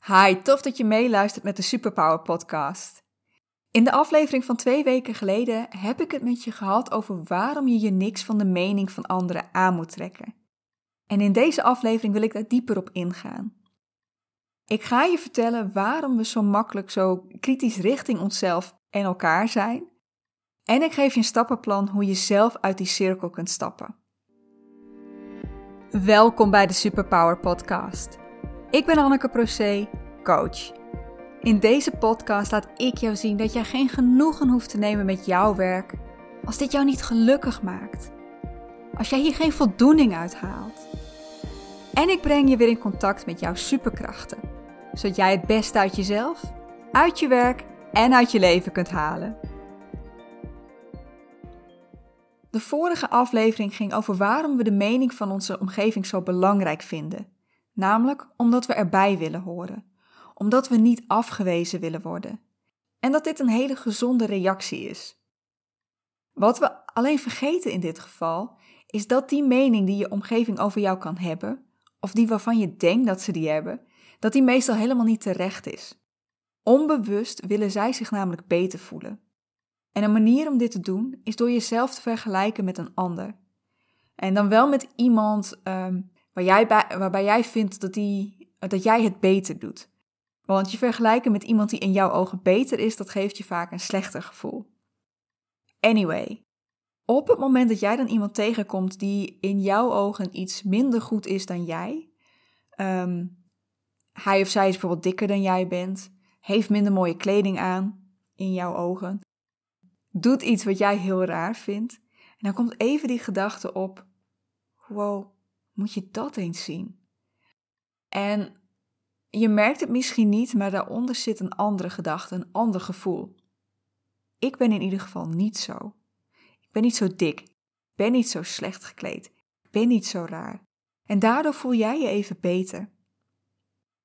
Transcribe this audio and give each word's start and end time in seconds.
Hi, 0.00 0.42
tof 0.42 0.62
dat 0.62 0.76
je 0.76 0.84
meeluistert 0.84 1.44
met 1.44 1.56
de 1.56 1.62
Superpower 1.62 2.20
Podcast. 2.20 3.02
In 3.70 3.84
de 3.84 3.92
aflevering 3.92 4.44
van 4.44 4.56
twee 4.56 4.84
weken 4.84 5.14
geleden 5.14 5.66
heb 5.68 6.00
ik 6.00 6.10
het 6.10 6.22
met 6.22 6.44
je 6.44 6.52
gehad 6.52 6.92
over 6.92 7.22
waarom 7.24 7.68
je 7.68 7.80
je 7.80 7.90
niks 7.90 8.24
van 8.24 8.38
de 8.38 8.44
mening 8.44 8.90
van 8.90 9.06
anderen 9.06 9.48
aan 9.52 9.74
moet 9.74 9.90
trekken. 9.90 10.34
En 11.06 11.20
in 11.20 11.32
deze 11.32 11.62
aflevering 11.62 12.12
wil 12.12 12.22
ik 12.22 12.32
daar 12.32 12.48
dieper 12.48 12.76
op 12.76 12.90
ingaan. 12.92 13.54
Ik 14.66 14.82
ga 14.82 15.02
je 15.02 15.18
vertellen 15.18 15.72
waarom 15.72 16.16
we 16.16 16.24
zo 16.24 16.42
makkelijk 16.42 16.90
zo 16.90 17.26
kritisch 17.40 17.76
richting 17.76 18.20
onszelf 18.20 18.76
en 18.90 19.02
elkaar 19.02 19.48
zijn. 19.48 19.84
En 20.64 20.82
ik 20.82 20.92
geef 20.92 21.12
je 21.12 21.18
een 21.18 21.24
stappenplan 21.24 21.88
hoe 21.88 22.06
je 22.06 22.14
zelf 22.14 22.56
uit 22.60 22.78
die 22.78 22.86
cirkel 22.86 23.30
kunt 23.30 23.50
stappen. 23.50 23.96
Welkom 25.90 26.50
bij 26.50 26.66
de 26.66 26.72
Superpower 26.72 27.38
Podcast. 27.38 28.23
Ik 28.74 28.86
ben 28.86 28.98
Anneke 28.98 29.28
Procé, 29.28 29.88
coach. 30.22 30.72
In 31.40 31.58
deze 31.58 31.90
podcast 31.90 32.50
laat 32.50 32.66
ik 32.76 32.96
jou 32.96 33.16
zien 33.16 33.36
dat 33.36 33.52
jij 33.52 33.64
geen 33.64 33.88
genoegen 33.88 34.48
hoeft 34.48 34.70
te 34.70 34.78
nemen 34.78 35.06
met 35.06 35.26
jouw 35.26 35.54
werk 35.54 35.94
als 36.44 36.58
dit 36.58 36.72
jou 36.72 36.84
niet 36.84 37.02
gelukkig 37.02 37.62
maakt. 37.62 38.10
Als 38.94 39.10
jij 39.10 39.20
hier 39.20 39.34
geen 39.34 39.52
voldoening 39.52 40.14
uit 40.14 40.34
haalt. 40.36 40.86
En 41.92 42.08
ik 42.08 42.20
breng 42.20 42.48
je 42.48 42.56
weer 42.56 42.68
in 42.68 42.78
contact 42.78 43.26
met 43.26 43.40
jouw 43.40 43.54
superkrachten, 43.54 44.38
zodat 44.92 45.16
jij 45.16 45.30
het 45.30 45.46
beste 45.46 45.78
uit 45.78 45.96
jezelf, 45.96 46.42
uit 46.92 47.18
je 47.18 47.28
werk 47.28 47.64
en 47.92 48.14
uit 48.14 48.32
je 48.32 48.38
leven 48.38 48.72
kunt 48.72 48.90
halen. 48.90 49.36
De 52.50 52.60
vorige 52.60 53.10
aflevering 53.10 53.76
ging 53.76 53.94
over 53.94 54.16
waarom 54.16 54.56
we 54.56 54.64
de 54.64 54.72
mening 54.72 55.14
van 55.14 55.30
onze 55.30 55.60
omgeving 55.60 56.06
zo 56.06 56.22
belangrijk 56.22 56.82
vinden. 56.82 57.33
Namelijk 57.74 58.28
omdat 58.36 58.66
we 58.66 58.74
erbij 58.74 59.18
willen 59.18 59.40
horen, 59.40 59.84
omdat 60.34 60.68
we 60.68 60.76
niet 60.76 61.04
afgewezen 61.06 61.80
willen 61.80 62.02
worden. 62.02 62.40
En 63.00 63.12
dat 63.12 63.24
dit 63.24 63.38
een 63.38 63.48
hele 63.48 63.76
gezonde 63.76 64.26
reactie 64.26 64.88
is. 64.88 65.22
Wat 66.32 66.58
we 66.58 66.86
alleen 66.86 67.18
vergeten 67.18 67.72
in 67.72 67.80
dit 67.80 67.98
geval, 67.98 68.56
is 68.86 69.06
dat 69.06 69.28
die 69.28 69.42
mening 69.42 69.86
die 69.86 69.96
je 69.96 70.10
omgeving 70.10 70.58
over 70.58 70.80
jou 70.80 70.98
kan 70.98 71.16
hebben, 71.16 71.64
of 72.00 72.12
die 72.12 72.26
waarvan 72.26 72.58
je 72.58 72.76
denkt 72.76 73.06
dat 73.06 73.20
ze 73.20 73.32
die 73.32 73.48
hebben, 73.48 73.80
dat 74.18 74.32
die 74.32 74.42
meestal 74.42 74.74
helemaal 74.74 75.04
niet 75.04 75.20
terecht 75.20 75.66
is. 75.66 75.98
Onbewust 76.62 77.46
willen 77.46 77.70
zij 77.70 77.92
zich 77.92 78.10
namelijk 78.10 78.46
beter 78.46 78.78
voelen. 78.78 79.20
En 79.92 80.02
een 80.02 80.12
manier 80.12 80.48
om 80.48 80.58
dit 80.58 80.70
te 80.70 80.80
doen 80.80 81.20
is 81.24 81.36
door 81.36 81.50
jezelf 81.50 81.94
te 81.94 82.00
vergelijken 82.00 82.64
met 82.64 82.78
een 82.78 82.94
ander. 82.94 83.36
En 84.14 84.34
dan 84.34 84.48
wel 84.48 84.68
met 84.68 84.88
iemand 84.96 85.60
um, 85.64 86.10
jij 86.42 86.66
bij, 86.66 86.84
waarbij 86.98 87.24
jij 87.24 87.44
vindt 87.44 87.80
dat, 87.80 87.92
die, 87.92 88.52
dat 88.58 88.82
jij 88.82 89.02
het 89.02 89.20
beter 89.20 89.58
doet. 89.58 89.92
Want 90.44 90.70
je 90.70 90.78
vergelijken 90.78 91.32
met 91.32 91.42
iemand 91.42 91.70
die 91.70 91.78
in 91.78 91.92
jouw 91.92 92.10
ogen 92.10 92.40
beter 92.42 92.78
is, 92.78 92.96
dat 92.96 93.10
geeft 93.10 93.36
je 93.36 93.44
vaak 93.44 93.72
een 93.72 93.80
slechter 93.80 94.22
gevoel. 94.22 94.72
Anyway, 95.80 96.44
op 97.04 97.28
het 97.28 97.38
moment 97.38 97.68
dat 97.68 97.80
jij 97.80 97.96
dan 97.96 98.06
iemand 98.06 98.34
tegenkomt 98.34 98.98
die 98.98 99.38
in 99.40 99.60
jouw 99.60 99.92
ogen 99.92 100.38
iets 100.38 100.62
minder 100.62 101.00
goed 101.00 101.26
is 101.26 101.46
dan 101.46 101.64
jij, 101.64 102.10
um, 102.76 103.44
hij 104.12 104.40
of 104.40 104.48
zij 104.48 104.66
is 104.66 104.72
bijvoorbeeld 104.72 105.02
dikker 105.02 105.26
dan 105.26 105.42
jij 105.42 105.68
bent, 105.68 106.12
heeft 106.40 106.70
minder 106.70 106.92
mooie 106.92 107.16
kleding 107.16 107.58
aan 107.58 108.12
in 108.34 108.52
jouw 108.52 108.76
ogen, 108.76 109.20
doet 110.10 110.42
iets 110.42 110.64
wat 110.64 110.78
jij 110.78 110.96
heel 110.96 111.24
raar 111.24 111.56
vindt, 111.56 112.00
en 112.14 112.38
dan 112.38 112.52
komt 112.54 112.80
even 112.80 113.08
die 113.08 113.18
gedachte 113.18 113.72
op: 113.72 114.06
wow, 114.88 115.33
moet 115.74 115.92
je 115.92 116.08
dat 116.10 116.36
eens 116.36 116.64
zien? 116.64 117.08
En 118.08 118.62
je 119.28 119.48
merkt 119.48 119.80
het 119.80 119.88
misschien 119.88 120.28
niet, 120.28 120.54
maar 120.54 120.70
daaronder 120.70 121.14
zit 121.14 121.40
een 121.40 121.52
andere 121.52 121.90
gedachte, 121.90 122.34
een 122.34 122.52
ander 122.52 122.80
gevoel. 122.80 123.34
Ik 124.38 124.56
ben 124.56 124.72
in 124.72 124.82
ieder 124.82 125.00
geval 125.00 125.26
niet 125.26 125.56
zo. 125.56 125.96
Ik 126.60 126.68
ben 126.72 126.82
niet 126.82 126.96
zo 126.96 127.16
dik. 127.16 127.40
Ik 127.40 127.94
ben 127.94 128.12
niet 128.12 128.28
zo 128.28 128.42
slecht 128.42 128.84
gekleed. 128.84 129.26
Ik 129.62 129.70
ben 129.70 129.88
niet 129.88 130.06
zo 130.06 130.24
raar. 130.28 130.66
En 131.04 131.18
daardoor 131.18 131.54
voel 131.54 131.74
jij 131.74 132.00
je 132.00 132.08
even 132.08 132.40
beter. 132.40 132.92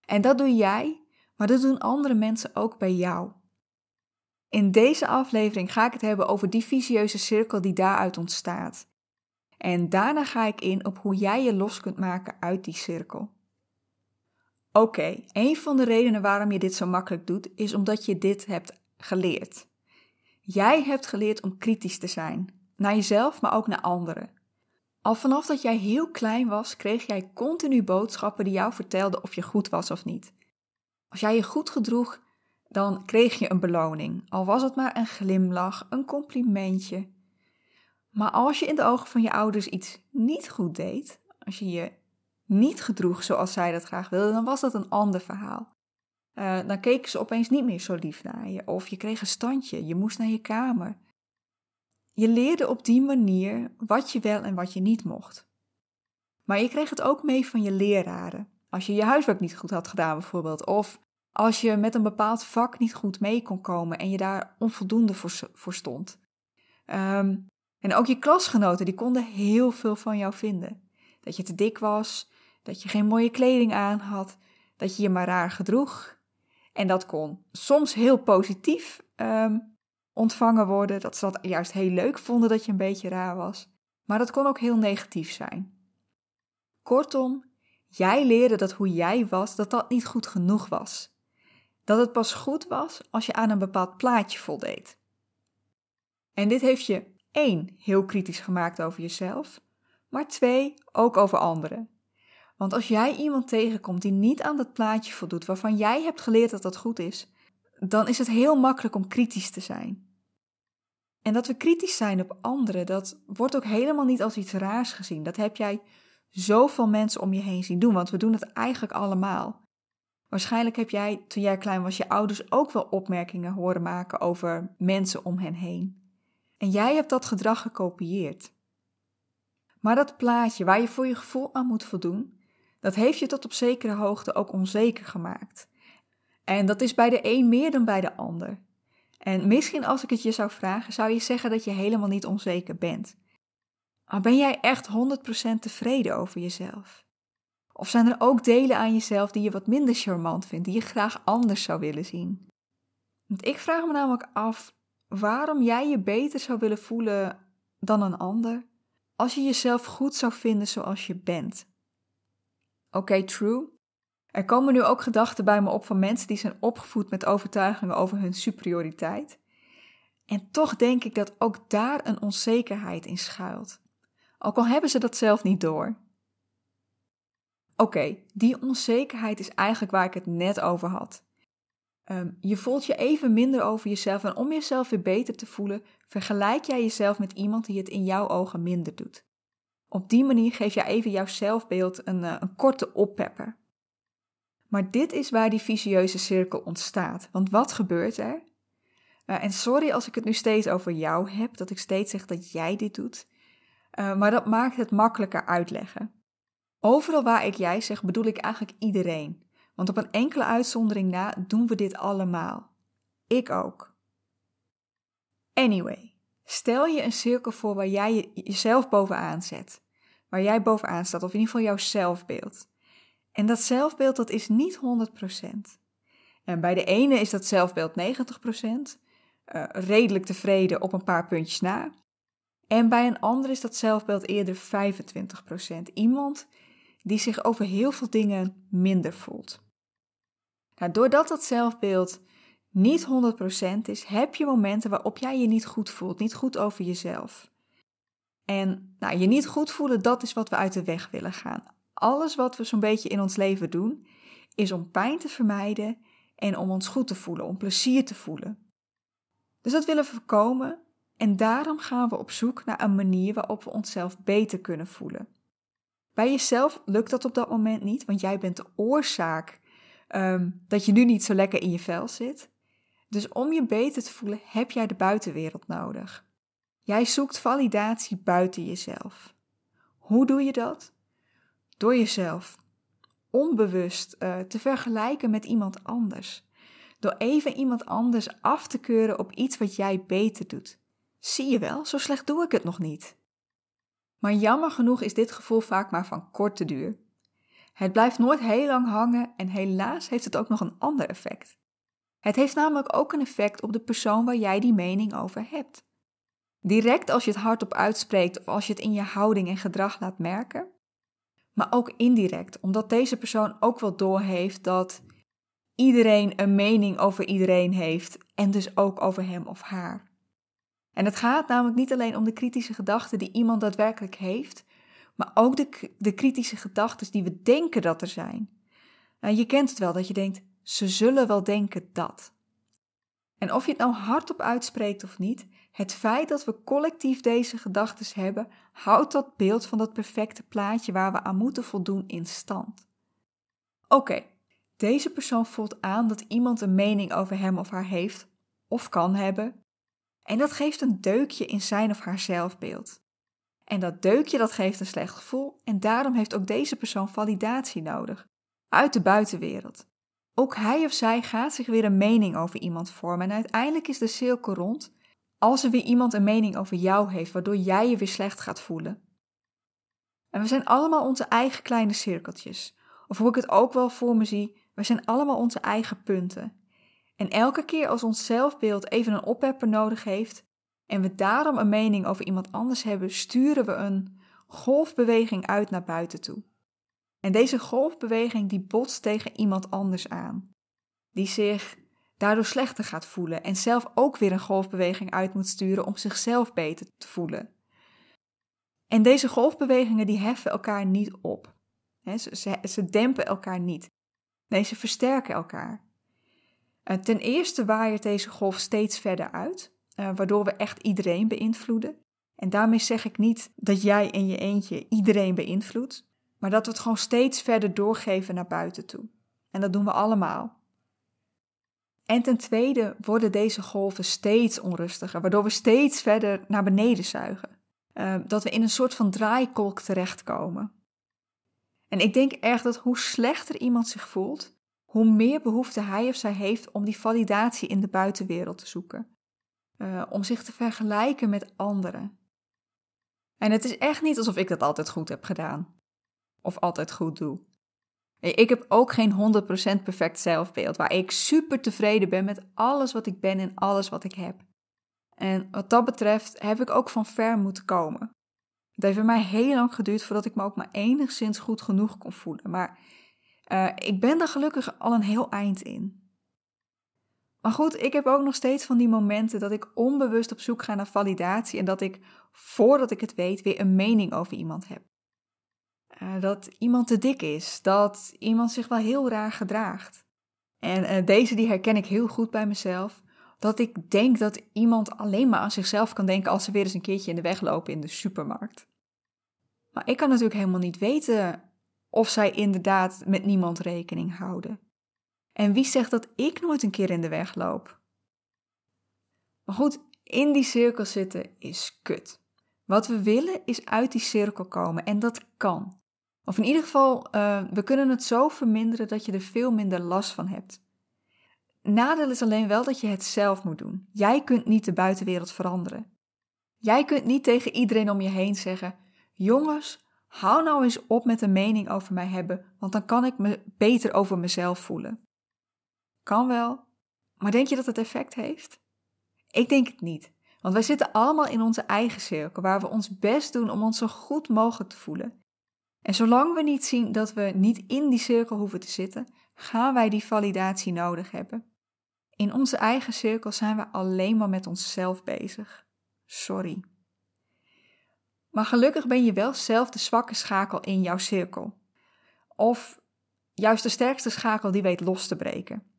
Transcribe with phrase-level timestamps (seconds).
[0.05, 1.03] En dat doe jij,
[1.35, 3.31] maar dat doen andere mensen ook bij jou.
[4.49, 8.88] In deze aflevering ga ik het hebben over die visieuze cirkel die daaruit ontstaat.
[9.59, 13.29] En daarna ga ik in op hoe jij je los kunt maken uit die cirkel.
[14.71, 18.45] Oké, een van de redenen waarom je dit zo makkelijk doet, is omdat je dit
[18.45, 19.67] hebt geleerd.
[20.41, 24.29] Jij hebt geleerd om kritisch te zijn, naar jezelf, maar ook naar anderen.
[25.01, 29.35] Al vanaf dat jij heel klein was, kreeg jij continu boodschappen die jou vertelden of
[29.35, 30.33] je goed was of niet.
[31.09, 32.19] Als jij je goed gedroeg,
[32.67, 37.07] dan kreeg je een beloning, al was het maar een glimlach, een complimentje.
[38.19, 41.69] Maar als je in de ogen van je ouders iets niet goed deed, als je
[41.69, 41.91] je
[42.45, 45.75] niet gedroeg zoals zij dat graag wilden, dan was dat een ander verhaal.
[46.33, 49.27] Uh, dan keken ze opeens niet meer zo lief naar je, of je kreeg een
[49.27, 50.97] standje, je moest naar je kamer.
[52.11, 55.47] Je leerde op die manier wat je wel en wat je niet mocht.
[56.43, 58.49] Maar je kreeg het ook mee van je leraren.
[58.69, 60.99] Als je je huiswerk niet goed had gedaan bijvoorbeeld, of
[61.31, 65.13] als je met een bepaald vak niet goed mee kon komen en je daar onvoldoende
[65.13, 66.19] voor, stond.
[66.85, 67.47] Um,
[67.79, 70.89] en ook je klasgenoten, die konden heel veel van jou vinden.
[71.21, 72.31] Dat je te dik was,
[72.63, 74.37] dat je geen mooie kleding aan had,
[74.77, 76.17] dat je je maar raar gedroeg.
[76.73, 79.77] En dat kon soms heel positief um,
[80.13, 83.69] ontvangen worden, dat ze dat juist heel leuk vonden dat je een beetje raar was.
[84.03, 85.77] Maar dat kon ook heel negatief zijn.
[86.83, 87.43] Kortom,
[87.87, 91.17] jij leerde dat hoe jij was, dat dat niet goed genoeg was.
[91.83, 94.97] Dat het pas goed was als je aan een bepaald plaatje voldeed.
[96.33, 99.61] En dit heeft je één, heel kritisch gemaakt over jezelf,
[100.09, 101.89] maar twee, ook over anderen.
[102.57, 106.51] Want als jij iemand tegenkomt die niet aan dat plaatje voldoet waarvan jij hebt geleerd
[106.51, 107.33] dat dat goed is,
[107.79, 110.07] dan is het heel makkelijk om kritisch te zijn.
[111.21, 114.93] En dat we kritisch zijn op anderen, dat wordt ook helemaal niet als iets raars
[114.93, 115.23] gezien.
[115.23, 115.81] Dat heb jij
[116.29, 119.67] zoveel mensen om je heen zien doen, want we doen het eigenlijk allemaal.
[120.27, 124.75] Waarschijnlijk heb jij, toen jij klein was, je ouders ook wel opmerkingen horen maken over
[124.77, 126.08] mensen om hen heen.
[126.59, 128.51] En jij hebt dat gedrag gekopieerd.
[129.79, 132.39] Maar dat plaatje waar je voor je gevoel aan moet voldoen,
[132.79, 135.69] dat heeft je tot op zekere hoogte ook onzeker gemaakt.
[136.43, 138.59] En dat is bij de een meer dan bij de ander.
[139.17, 142.25] En misschien als ik het je zou vragen, zou je zeggen dat je helemaal niet
[142.25, 143.15] onzeker bent.
[144.05, 144.91] Maar ben jij echt 100%
[145.59, 147.05] tevreden over jezelf?
[147.73, 150.81] Of zijn er ook delen aan jezelf die je wat minder charmant vindt, die je
[150.81, 152.47] graag anders zou willen zien?
[153.25, 154.73] Want ik vraag me namelijk af
[155.09, 157.47] waarom jij je beter zou willen voelen
[157.79, 158.67] dan een ander
[159.15, 161.67] als je jezelf goed zou vinden zoals je bent.
[162.91, 163.77] Oké, true.
[164.25, 167.95] Er komen nu ook gedachten bij me op van mensen die zijn opgevoed met overtuigingen
[167.95, 169.39] over hun superioriteit.
[170.25, 173.81] En toch denk ik dat ook daar een onzekerheid in schuilt.
[174.37, 175.97] Ook al hebben ze dat zelf niet door.
[177.75, 181.23] Oké, die onzekerheid is eigenlijk waar ik het net over had.
[182.09, 185.83] Ehm, je voelt je even minder over jezelf en om jezelf weer beter te voelen,
[186.07, 189.25] vergelijk jij jezelf met iemand die het in jouw ogen minder doet.
[189.87, 193.57] Op die manier geef je even jouw zelfbeeld een, uh, een korte oppepper.
[194.67, 197.29] Maar dit is waar die vicieuze cirkel ontstaat.
[197.31, 198.43] Want wat gebeurt er?
[199.25, 202.25] Uh, en sorry als ik het nu steeds over jou heb, dat ik steeds zeg
[202.25, 203.27] dat jij dit doet.
[203.99, 206.23] Uh, maar dat maakt het makkelijker uitleggen.
[206.79, 209.48] Overal waar ik jij zeg, bedoel ik eigenlijk iedereen.
[209.79, 212.71] Want op een enkele uitzondering na doen we dit allemaal.
[213.27, 213.95] Ik ook.
[215.53, 219.81] Anyway, stel je een cirkel voor waar jij jezelf bovenaan zet.
[220.29, 222.67] Waar jij bovenaan staat, of in ieder geval jouw zelfbeeld.
[223.31, 225.79] En dat zelfbeeld dat is niet 100%.
[226.43, 231.27] En bij de ene is dat zelfbeeld 90%, uh, eh, redelijk tevreden op een paar
[231.27, 231.91] puntjes na.
[232.67, 235.93] En bij een ander is dat zelfbeeld eerder 25%.
[235.93, 236.47] Iemand
[237.01, 239.67] die zich over heel veel dingen minder voelt.
[240.79, 242.21] Nou, doordat dat zelfbeeld
[242.69, 246.85] niet 100% is, heb je momenten waarop jij je niet goed voelt, niet goed over
[246.85, 247.51] jezelf.
[248.45, 251.63] En nou, je niet goed voelen, dat is wat we uit de weg willen gaan.
[251.93, 254.07] Alles wat we zo'n beetje in ons leven doen,
[254.55, 255.97] is om pijn te vermijden
[256.35, 258.71] en om ons goed te voelen, om plezier te voelen.
[259.61, 260.79] Dus dat willen we voorkomen
[261.17, 265.27] en daarom gaan we op zoek naar een manier waarop we onszelf beter kunnen voelen.
[266.13, 269.58] Bij jezelf lukt dat op dat moment niet, want jij bent de oorzaak
[270.15, 272.49] um, dat je nu niet zo lekker in je vel zit.
[273.09, 276.25] Dus om je beter te voelen heb jij de buitenwereld nodig.
[276.81, 279.33] Jij zoekt validatie buiten jezelf.
[279.97, 280.93] Hoe doe je dat?
[281.77, 282.57] Door jezelf
[283.29, 286.47] onbewust uh, te vergelijken met iemand anders.
[286.99, 290.79] Door even iemand anders af te keuren op iets wat jij beter doet.
[291.19, 293.17] Zie je wel, zo slecht doe ik het nog niet.
[294.17, 296.97] Maar jammer genoeg is dit gevoel vaak maar van korte duur.
[297.79, 301.57] Het blijft nooit heel lang hangen en helaas heeft het ook nog een ander effect.
[302.19, 305.85] Het heeft namelijk ook een effect op de persoon waar jij die mening over hebt.
[306.59, 309.99] Direct als je het hardop uitspreekt of als je het in je houding en gedrag
[309.99, 310.67] laat merken,
[311.53, 315.01] maar ook indirect, omdat deze persoon ook wel doorheeft dat
[315.75, 320.03] iedereen een mening over iedereen heeft en dus ook over hem of haar.
[320.93, 324.65] En het gaat namelijk niet alleen om de kritische gedachten die iemand daadwerkelijk heeft,
[325.19, 328.49] maar ook de, de kritische gedachten die we denken dat er zijn.
[329.19, 332.33] Nou, je kent het wel dat je denkt, ze zullen wel denken dat.
[333.37, 337.57] En of je het nou hardop uitspreekt of niet, het feit dat we collectief deze
[337.57, 342.25] gedachten hebben, houdt dat beeld van dat perfecte plaatje waar we aan moeten voldoen in
[342.25, 342.87] stand.
[343.87, 344.23] Oké,
[344.77, 348.27] deze persoon voelt aan dat iemand een mening over hem of haar heeft,
[348.67, 349.63] of kan hebben,
[350.23, 353.01] en dat geeft een deukje in zijn of haar zelfbeeld.
[353.69, 357.81] En dat deukje dat geeft een slecht gevoel en daarom heeft ook deze persoon validatie
[357.81, 358.27] nodig.
[358.69, 359.87] Uit de buitenwereld.
[360.33, 363.97] Ook hij of zij gaat zich weer een mening over iemand vormen en uiteindelijk is
[363.97, 364.93] de cirkel rond
[365.37, 368.61] als er weer iemand een mening over jou heeft waardoor jij je weer slecht gaat
[368.61, 369.01] voelen.
[370.29, 372.77] En we zijn allemaal onze eigen kleine cirkeltjes.
[373.07, 376.61] Of hoe ik het ook wel voor me zie, we zijn allemaal onze eigen punten.
[377.15, 380.47] En elke keer als ons zelfbeeld even een oppepper nodig heeft
[380.89, 385.83] en we daarom een mening over iemand anders hebben, sturen we een golfbeweging uit naar
[385.83, 386.43] buiten toe.
[387.19, 390.55] En deze golfbeweging die botst tegen iemand anders aan,
[391.11, 391.77] die zich
[392.17, 396.53] daardoor slechter gaat voelen en zelf ook weer een golfbeweging uit moet sturen om zichzelf
[396.53, 397.53] beter te voelen.
[398.87, 401.53] En deze golfbewegingen die heffen elkaar niet op.
[402.17, 403.91] ze, ze, dempen elkaar niet.
[404.47, 405.85] Nee, ze versterken elkaar.
[406.83, 411.95] Eh, ten eerste waait deze golf steeds verder uit, uh, waardoor we echt iedereen beïnvloeden.
[412.35, 416.71] En daarmee zeg ik niet dat jij in je eentje iedereen beïnvloedt, maar dat we
[416.71, 419.09] het gewoon steeds verder doorgeven naar buiten toe.
[419.51, 420.57] En dat doen we allemaal.
[422.05, 427.49] En ten tweede worden deze golven steeds onrustiger, waardoor we steeds verder naar beneden zuigen.
[427.93, 430.71] Uh, dat we in een soort van draaikolk terechtkomen.
[431.87, 436.15] En ik denk echt dat hoe slechter iemand zich voelt, hoe meer behoefte hij of
[436.15, 439.18] zij heeft om die validatie in de buitenwereld te zoeken.
[439.81, 442.17] Uh, om zich te vergelijken met anderen.
[443.37, 445.81] En het is echt niet alsof ik dat altijd goed heb gedaan.
[446.41, 447.39] Of altijd goed doe.
[448.19, 449.33] Ik heb ook geen
[449.79, 453.89] 100% perfect zelfbeeld, waar ik super tevreden ben met alles wat ik ben en alles
[453.89, 454.35] wat ik heb.
[455.15, 458.11] En wat dat betreft heb ik ook van ver moeten komen.
[458.75, 461.97] Het heeft bij mij heel lang geduurd voordat ik me ook maar enigszins goed genoeg
[461.97, 462.49] kon voelen.
[462.49, 462.79] Maar
[463.51, 465.98] Uh, ik ben daar gelukkig al een heel eind in.
[467.41, 470.63] Maar goed, ik heb ook nog steeds van die momenten dat ik onbewust op zoek
[470.63, 471.99] ga naar validatie en dat ik,
[472.31, 474.81] voordat ik het weet, weer een mening over iemand heb.
[476.01, 480.05] Uh, dat iemand te dik is, dat iemand zich wel heel raar gedraagt.
[480.59, 483.01] En uh, deze die herken ik heel goed bij mezelf.
[483.39, 486.73] Dat ik denk dat iemand alleen maar aan zichzelf kan denken als ze weer eens
[486.73, 488.67] een keertje in de weg lopen in de supermarkt.
[489.69, 491.43] Maar ik kan natuurlijk helemaal niet weten
[491.89, 494.59] of zij inderdaad met niemand rekening houden.
[495.39, 497.79] En wie zegt dat ik nooit een keer in de weg loop?
[499.43, 502.21] Maar goed, in die cirkel zitten is kut.
[502.65, 505.81] Wat we willen is uit die cirkel komen en dat kan.
[506.23, 509.81] Of in ieder geval, uh, we kunnen het zo verminderen dat je er veel minder
[509.81, 510.65] last van hebt.
[511.61, 513.87] Nadeel is alleen wel dat je het zelf moet doen.
[513.91, 515.91] Jij kunt niet de buitenwereld veranderen.
[516.57, 518.75] Jij kunt niet tegen iedereen om je heen zeggen:
[519.13, 523.17] Jongens, hou nou eens op met een mening over mij hebben, want dan kan ik
[523.17, 525.08] me beter over mezelf voelen.
[526.09, 526.65] Kan wel,
[527.17, 528.59] maar denk je dat het effect heeft?
[529.31, 530.11] Ik denk het niet,
[530.41, 533.77] want wij zitten allemaal in onze eigen cirkel waar we ons best doen om ons
[533.77, 535.23] zo goed mogelijk te voelen.
[535.81, 539.73] En zolang we niet zien dat we niet in die cirkel hoeven te zitten, gaan
[539.73, 541.51] wij die validatie nodig hebben.
[542.15, 545.65] In onze eigen cirkel zijn we alleen maar met onszelf bezig.
[546.05, 546.63] Sorry.
[548.29, 551.57] Maar gelukkig ben je wel zelf de zwakke schakel in jouw cirkel.
[552.35, 552.81] Of
[553.33, 555.69] juist de sterkste schakel die weet los te breken.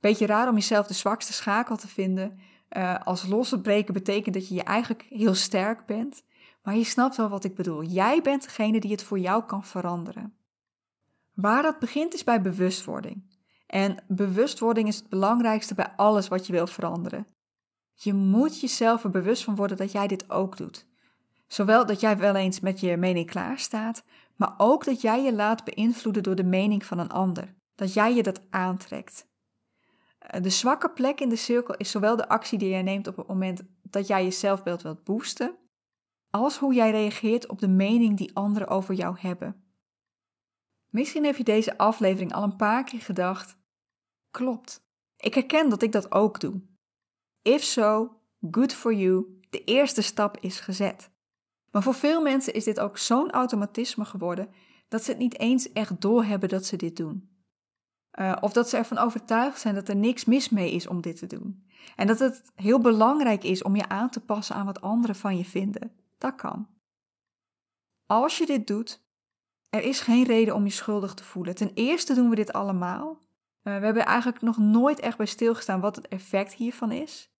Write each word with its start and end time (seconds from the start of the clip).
Beetje 0.00 0.26
raar 0.26 0.48
om 0.48 0.54
jezelf 0.54 0.86
de 0.86 0.94
zwakste 0.94 1.32
schakel 1.32 1.76
te 1.76 1.88
vinden. 1.88 2.38
Uh, 2.76 3.00
als 3.04 3.26
losse 3.26 3.60
breken 3.60 3.94
betekent 3.94 4.34
dat 4.34 4.48
je 4.48 4.54
je 4.54 4.62
eigenlijk 4.62 5.06
heel 5.08 5.34
sterk 5.34 5.86
bent. 5.86 6.22
Maar 6.62 6.76
je 6.76 6.84
snapt 6.84 7.16
wel 7.16 7.28
wat 7.28 7.44
ik 7.44 7.54
bedoel. 7.54 7.84
Jij 7.84 8.22
bent 8.22 8.42
degene 8.42 8.80
die 8.80 8.90
het 8.90 9.02
voor 9.02 9.18
jou 9.18 9.44
kan 9.44 9.64
veranderen. 9.64 10.34
Waar 11.34 11.62
dat 11.62 11.78
begint 11.78 12.14
is 12.14 12.24
bij 12.24 12.40
bewustwording. 12.40 13.22
En 13.66 14.04
bewustwording 14.08 14.88
is 14.88 14.96
het 14.96 15.08
belangrijkste 15.08 15.74
bij 15.74 15.92
alles 15.96 16.28
wat 16.28 16.46
je 16.46 16.52
wil 16.52 16.66
veranderen. 16.66 17.26
Je 17.94 18.14
moet 18.14 18.60
jezelf 18.60 19.04
er 19.04 19.10
bewust 19.10 19.44
van 19.44 19.56
worden 19.56 19.76
dat 19.76 19.92
jij 19.92 20.06
dit 20.06 20.30
ook 20.30 20.56
doet. 20.56 20.86
Zowel 21.46 21.86
dat 21.86 22.00
jij 22.00 22.18
wel 22.18 22.34
eens 22.34 22.60
met 22.60 22.80
je 22.80 22.96
mening 22.96 23.30
klaar 23.30 23.58
staat, 23.58 24.02
maar 24.36 24.54
ook 24.56 24.84
dat 24.84 25.00
jij 25.00 25.22
je 25.22 25.32
laat 25.32 25.64
beïnvloeden 25.64 26.22
door 26.22 26.34
de 26.34 26.44
mening 26.44 26.84
van 26.84 26.98
een 26.98 27.10
ander. 27.10 27.54
Dat 27.74 27.92
jij 27.94 28.14
je 28.14 28.22
dat 28.22 28.40
aantrekt. 28.50 29.28
Eh, 30.30 30.42
de 30.42 30.50
zwakke 30.50 30.90
plek 30.90 31.20
in 31.20 31.28
de 31.28 31.36
cirkel 31.36 31.74
is 31.76 31.90
zowel 31.90 32.16
de 32.16 32.28
actie 32.28 32.58
die 32.58 32.68
jij 32.68 32.82
neemt 32.82 33.06
op 33.06 33.16
het 33.16 33.26
moment 33.26 33.62
dat 33.82 34.06
jij 34.06 34.24
je 34.24 34.30
zelfbeeld 34.30 34.82
wilt 34.82 35.04
boosten, 35.04 35.56
als 36.30 36.58
hoe 36.58 36.74
jij 36.74 36.90
reageert 36.90 37.48
op 37.48 37.58
de 37.58 37.68
mening 37.68 38.16
die 38.16 38.34
anderen 38.36 38.68
over 38.68 38.94
jou 38.94 39.18
hebben. 39.18 39.64
Misschien 40.90 41.24
heb 41.24 41.36
je 41.36 41.44
deze 41.44 41.78
aflevering 41.78 42.32
al 42.32 42.42
een 42.42 42.56
paar 42.56 42.84
keer 42.84 43.00
gedacht: 43.00 43.58
klopt, 44.30 44.84
ik 45.16 45.34
herken 45.34 45.68
dat 45.68 45.82
ik 45.82 45.92
dat 45.92 46.12
ook 46.12 46.40
doe. 46.40 46.60
If 47.42 47.62
so, 47.62 48.20
good 48.50 48.72
for 48.72 48.94
you, 48.94 49.40
de 49.50 49.64
eerste 49.64 50.02
stap 50.02 50.36
is 50.40 50.60
gezet. 50.60 51.10
Maar 51.70 51.82
voor 51.82 51.94
veel 51.94 52.22
mensen 52.22 52.54
is 52.54 52.64
dit 52.64 52.80
ook 52.80 52.98
zo'n 52.98 53.30
automatisme 53.30 54.04
geworden 54.04 54.48
dat 54.88 55.04
ze 55.04 55.10
het 55.10 55.20
niet 55.20 55.38
eens 55.38 55.72
echt 55.72 56.00
doorhebben 56.00 56.48
dat 56.48 56.64
ze 56.64 56.76
dit 56.76 56.96
doen. 56.96 57.29
Uh, 58.14 58.36
of 58.40 58.52
dat 58.52 58.68
ze 58.68 58.76
ervan 58.76 58.98
overtuigd 58.98 59.60
zijn 59.60 59.74
dat 59.74 59.88
er 59.88 59.96
niks 59.96 60.24
mis 60.24 60.48
mee 60.48 60.72
is 60.72 60.86
om 60.86 61.00
dit 61.00 61.16
te 61.16 61.26
doen. 61.26 61.68
En 61.96 62.06
dat 62.06 62.18
het 62.18 62.52
heel 62.54 62.80
belangrijk 62.80 63.44
is 63.44 63.62
om 63.62 63.76
je 63.76 63.88
aan 63.88 64.10
te 64.10 64.20
passen 64.20 64.54
aan 64.54 64.66
wat 64.66 64.80
anderen 64.80 65.16
van 65.16 65.36
je 65.36 65.44
vinden. 65.44 65.92
Dat 66.18 66.34
kan. 66.34 66.68
Als 68.06 68.38
je 68.38 68.46
dit 68.46 68.66
doet, 68.66 69.02
er 69.70 69.82
is 69.82 70.00
geen 70.00 70.24
reden 70.24 70.54
om 70.54 70.64
je 70.64 70.70
schuldig 70.70 71.14
te 71.14 71.24
voelen. 71.24 71.54
Ten 71.54 71.70
eerste 71.74 72.14
doen 72.14 72.30
we 72.30 72.36
dit 72.36 72.52
allemaal. 72.52 73.08
Uh, 73.10 73.78
we 73.78 73.84
hebben 73.84 74.06
eigenlijk 74.06 74.40
nog 74.40 74.58
nooit 74.58 75.00
echt 75.00 75.16
bij 75.16 75.26
stilgestaan 75.26 75.80
wat 75.80 75.96
het 75.96 76.08
effect 76.08 76.54
hiervan 76.54 76.92
is. 76.92 77.30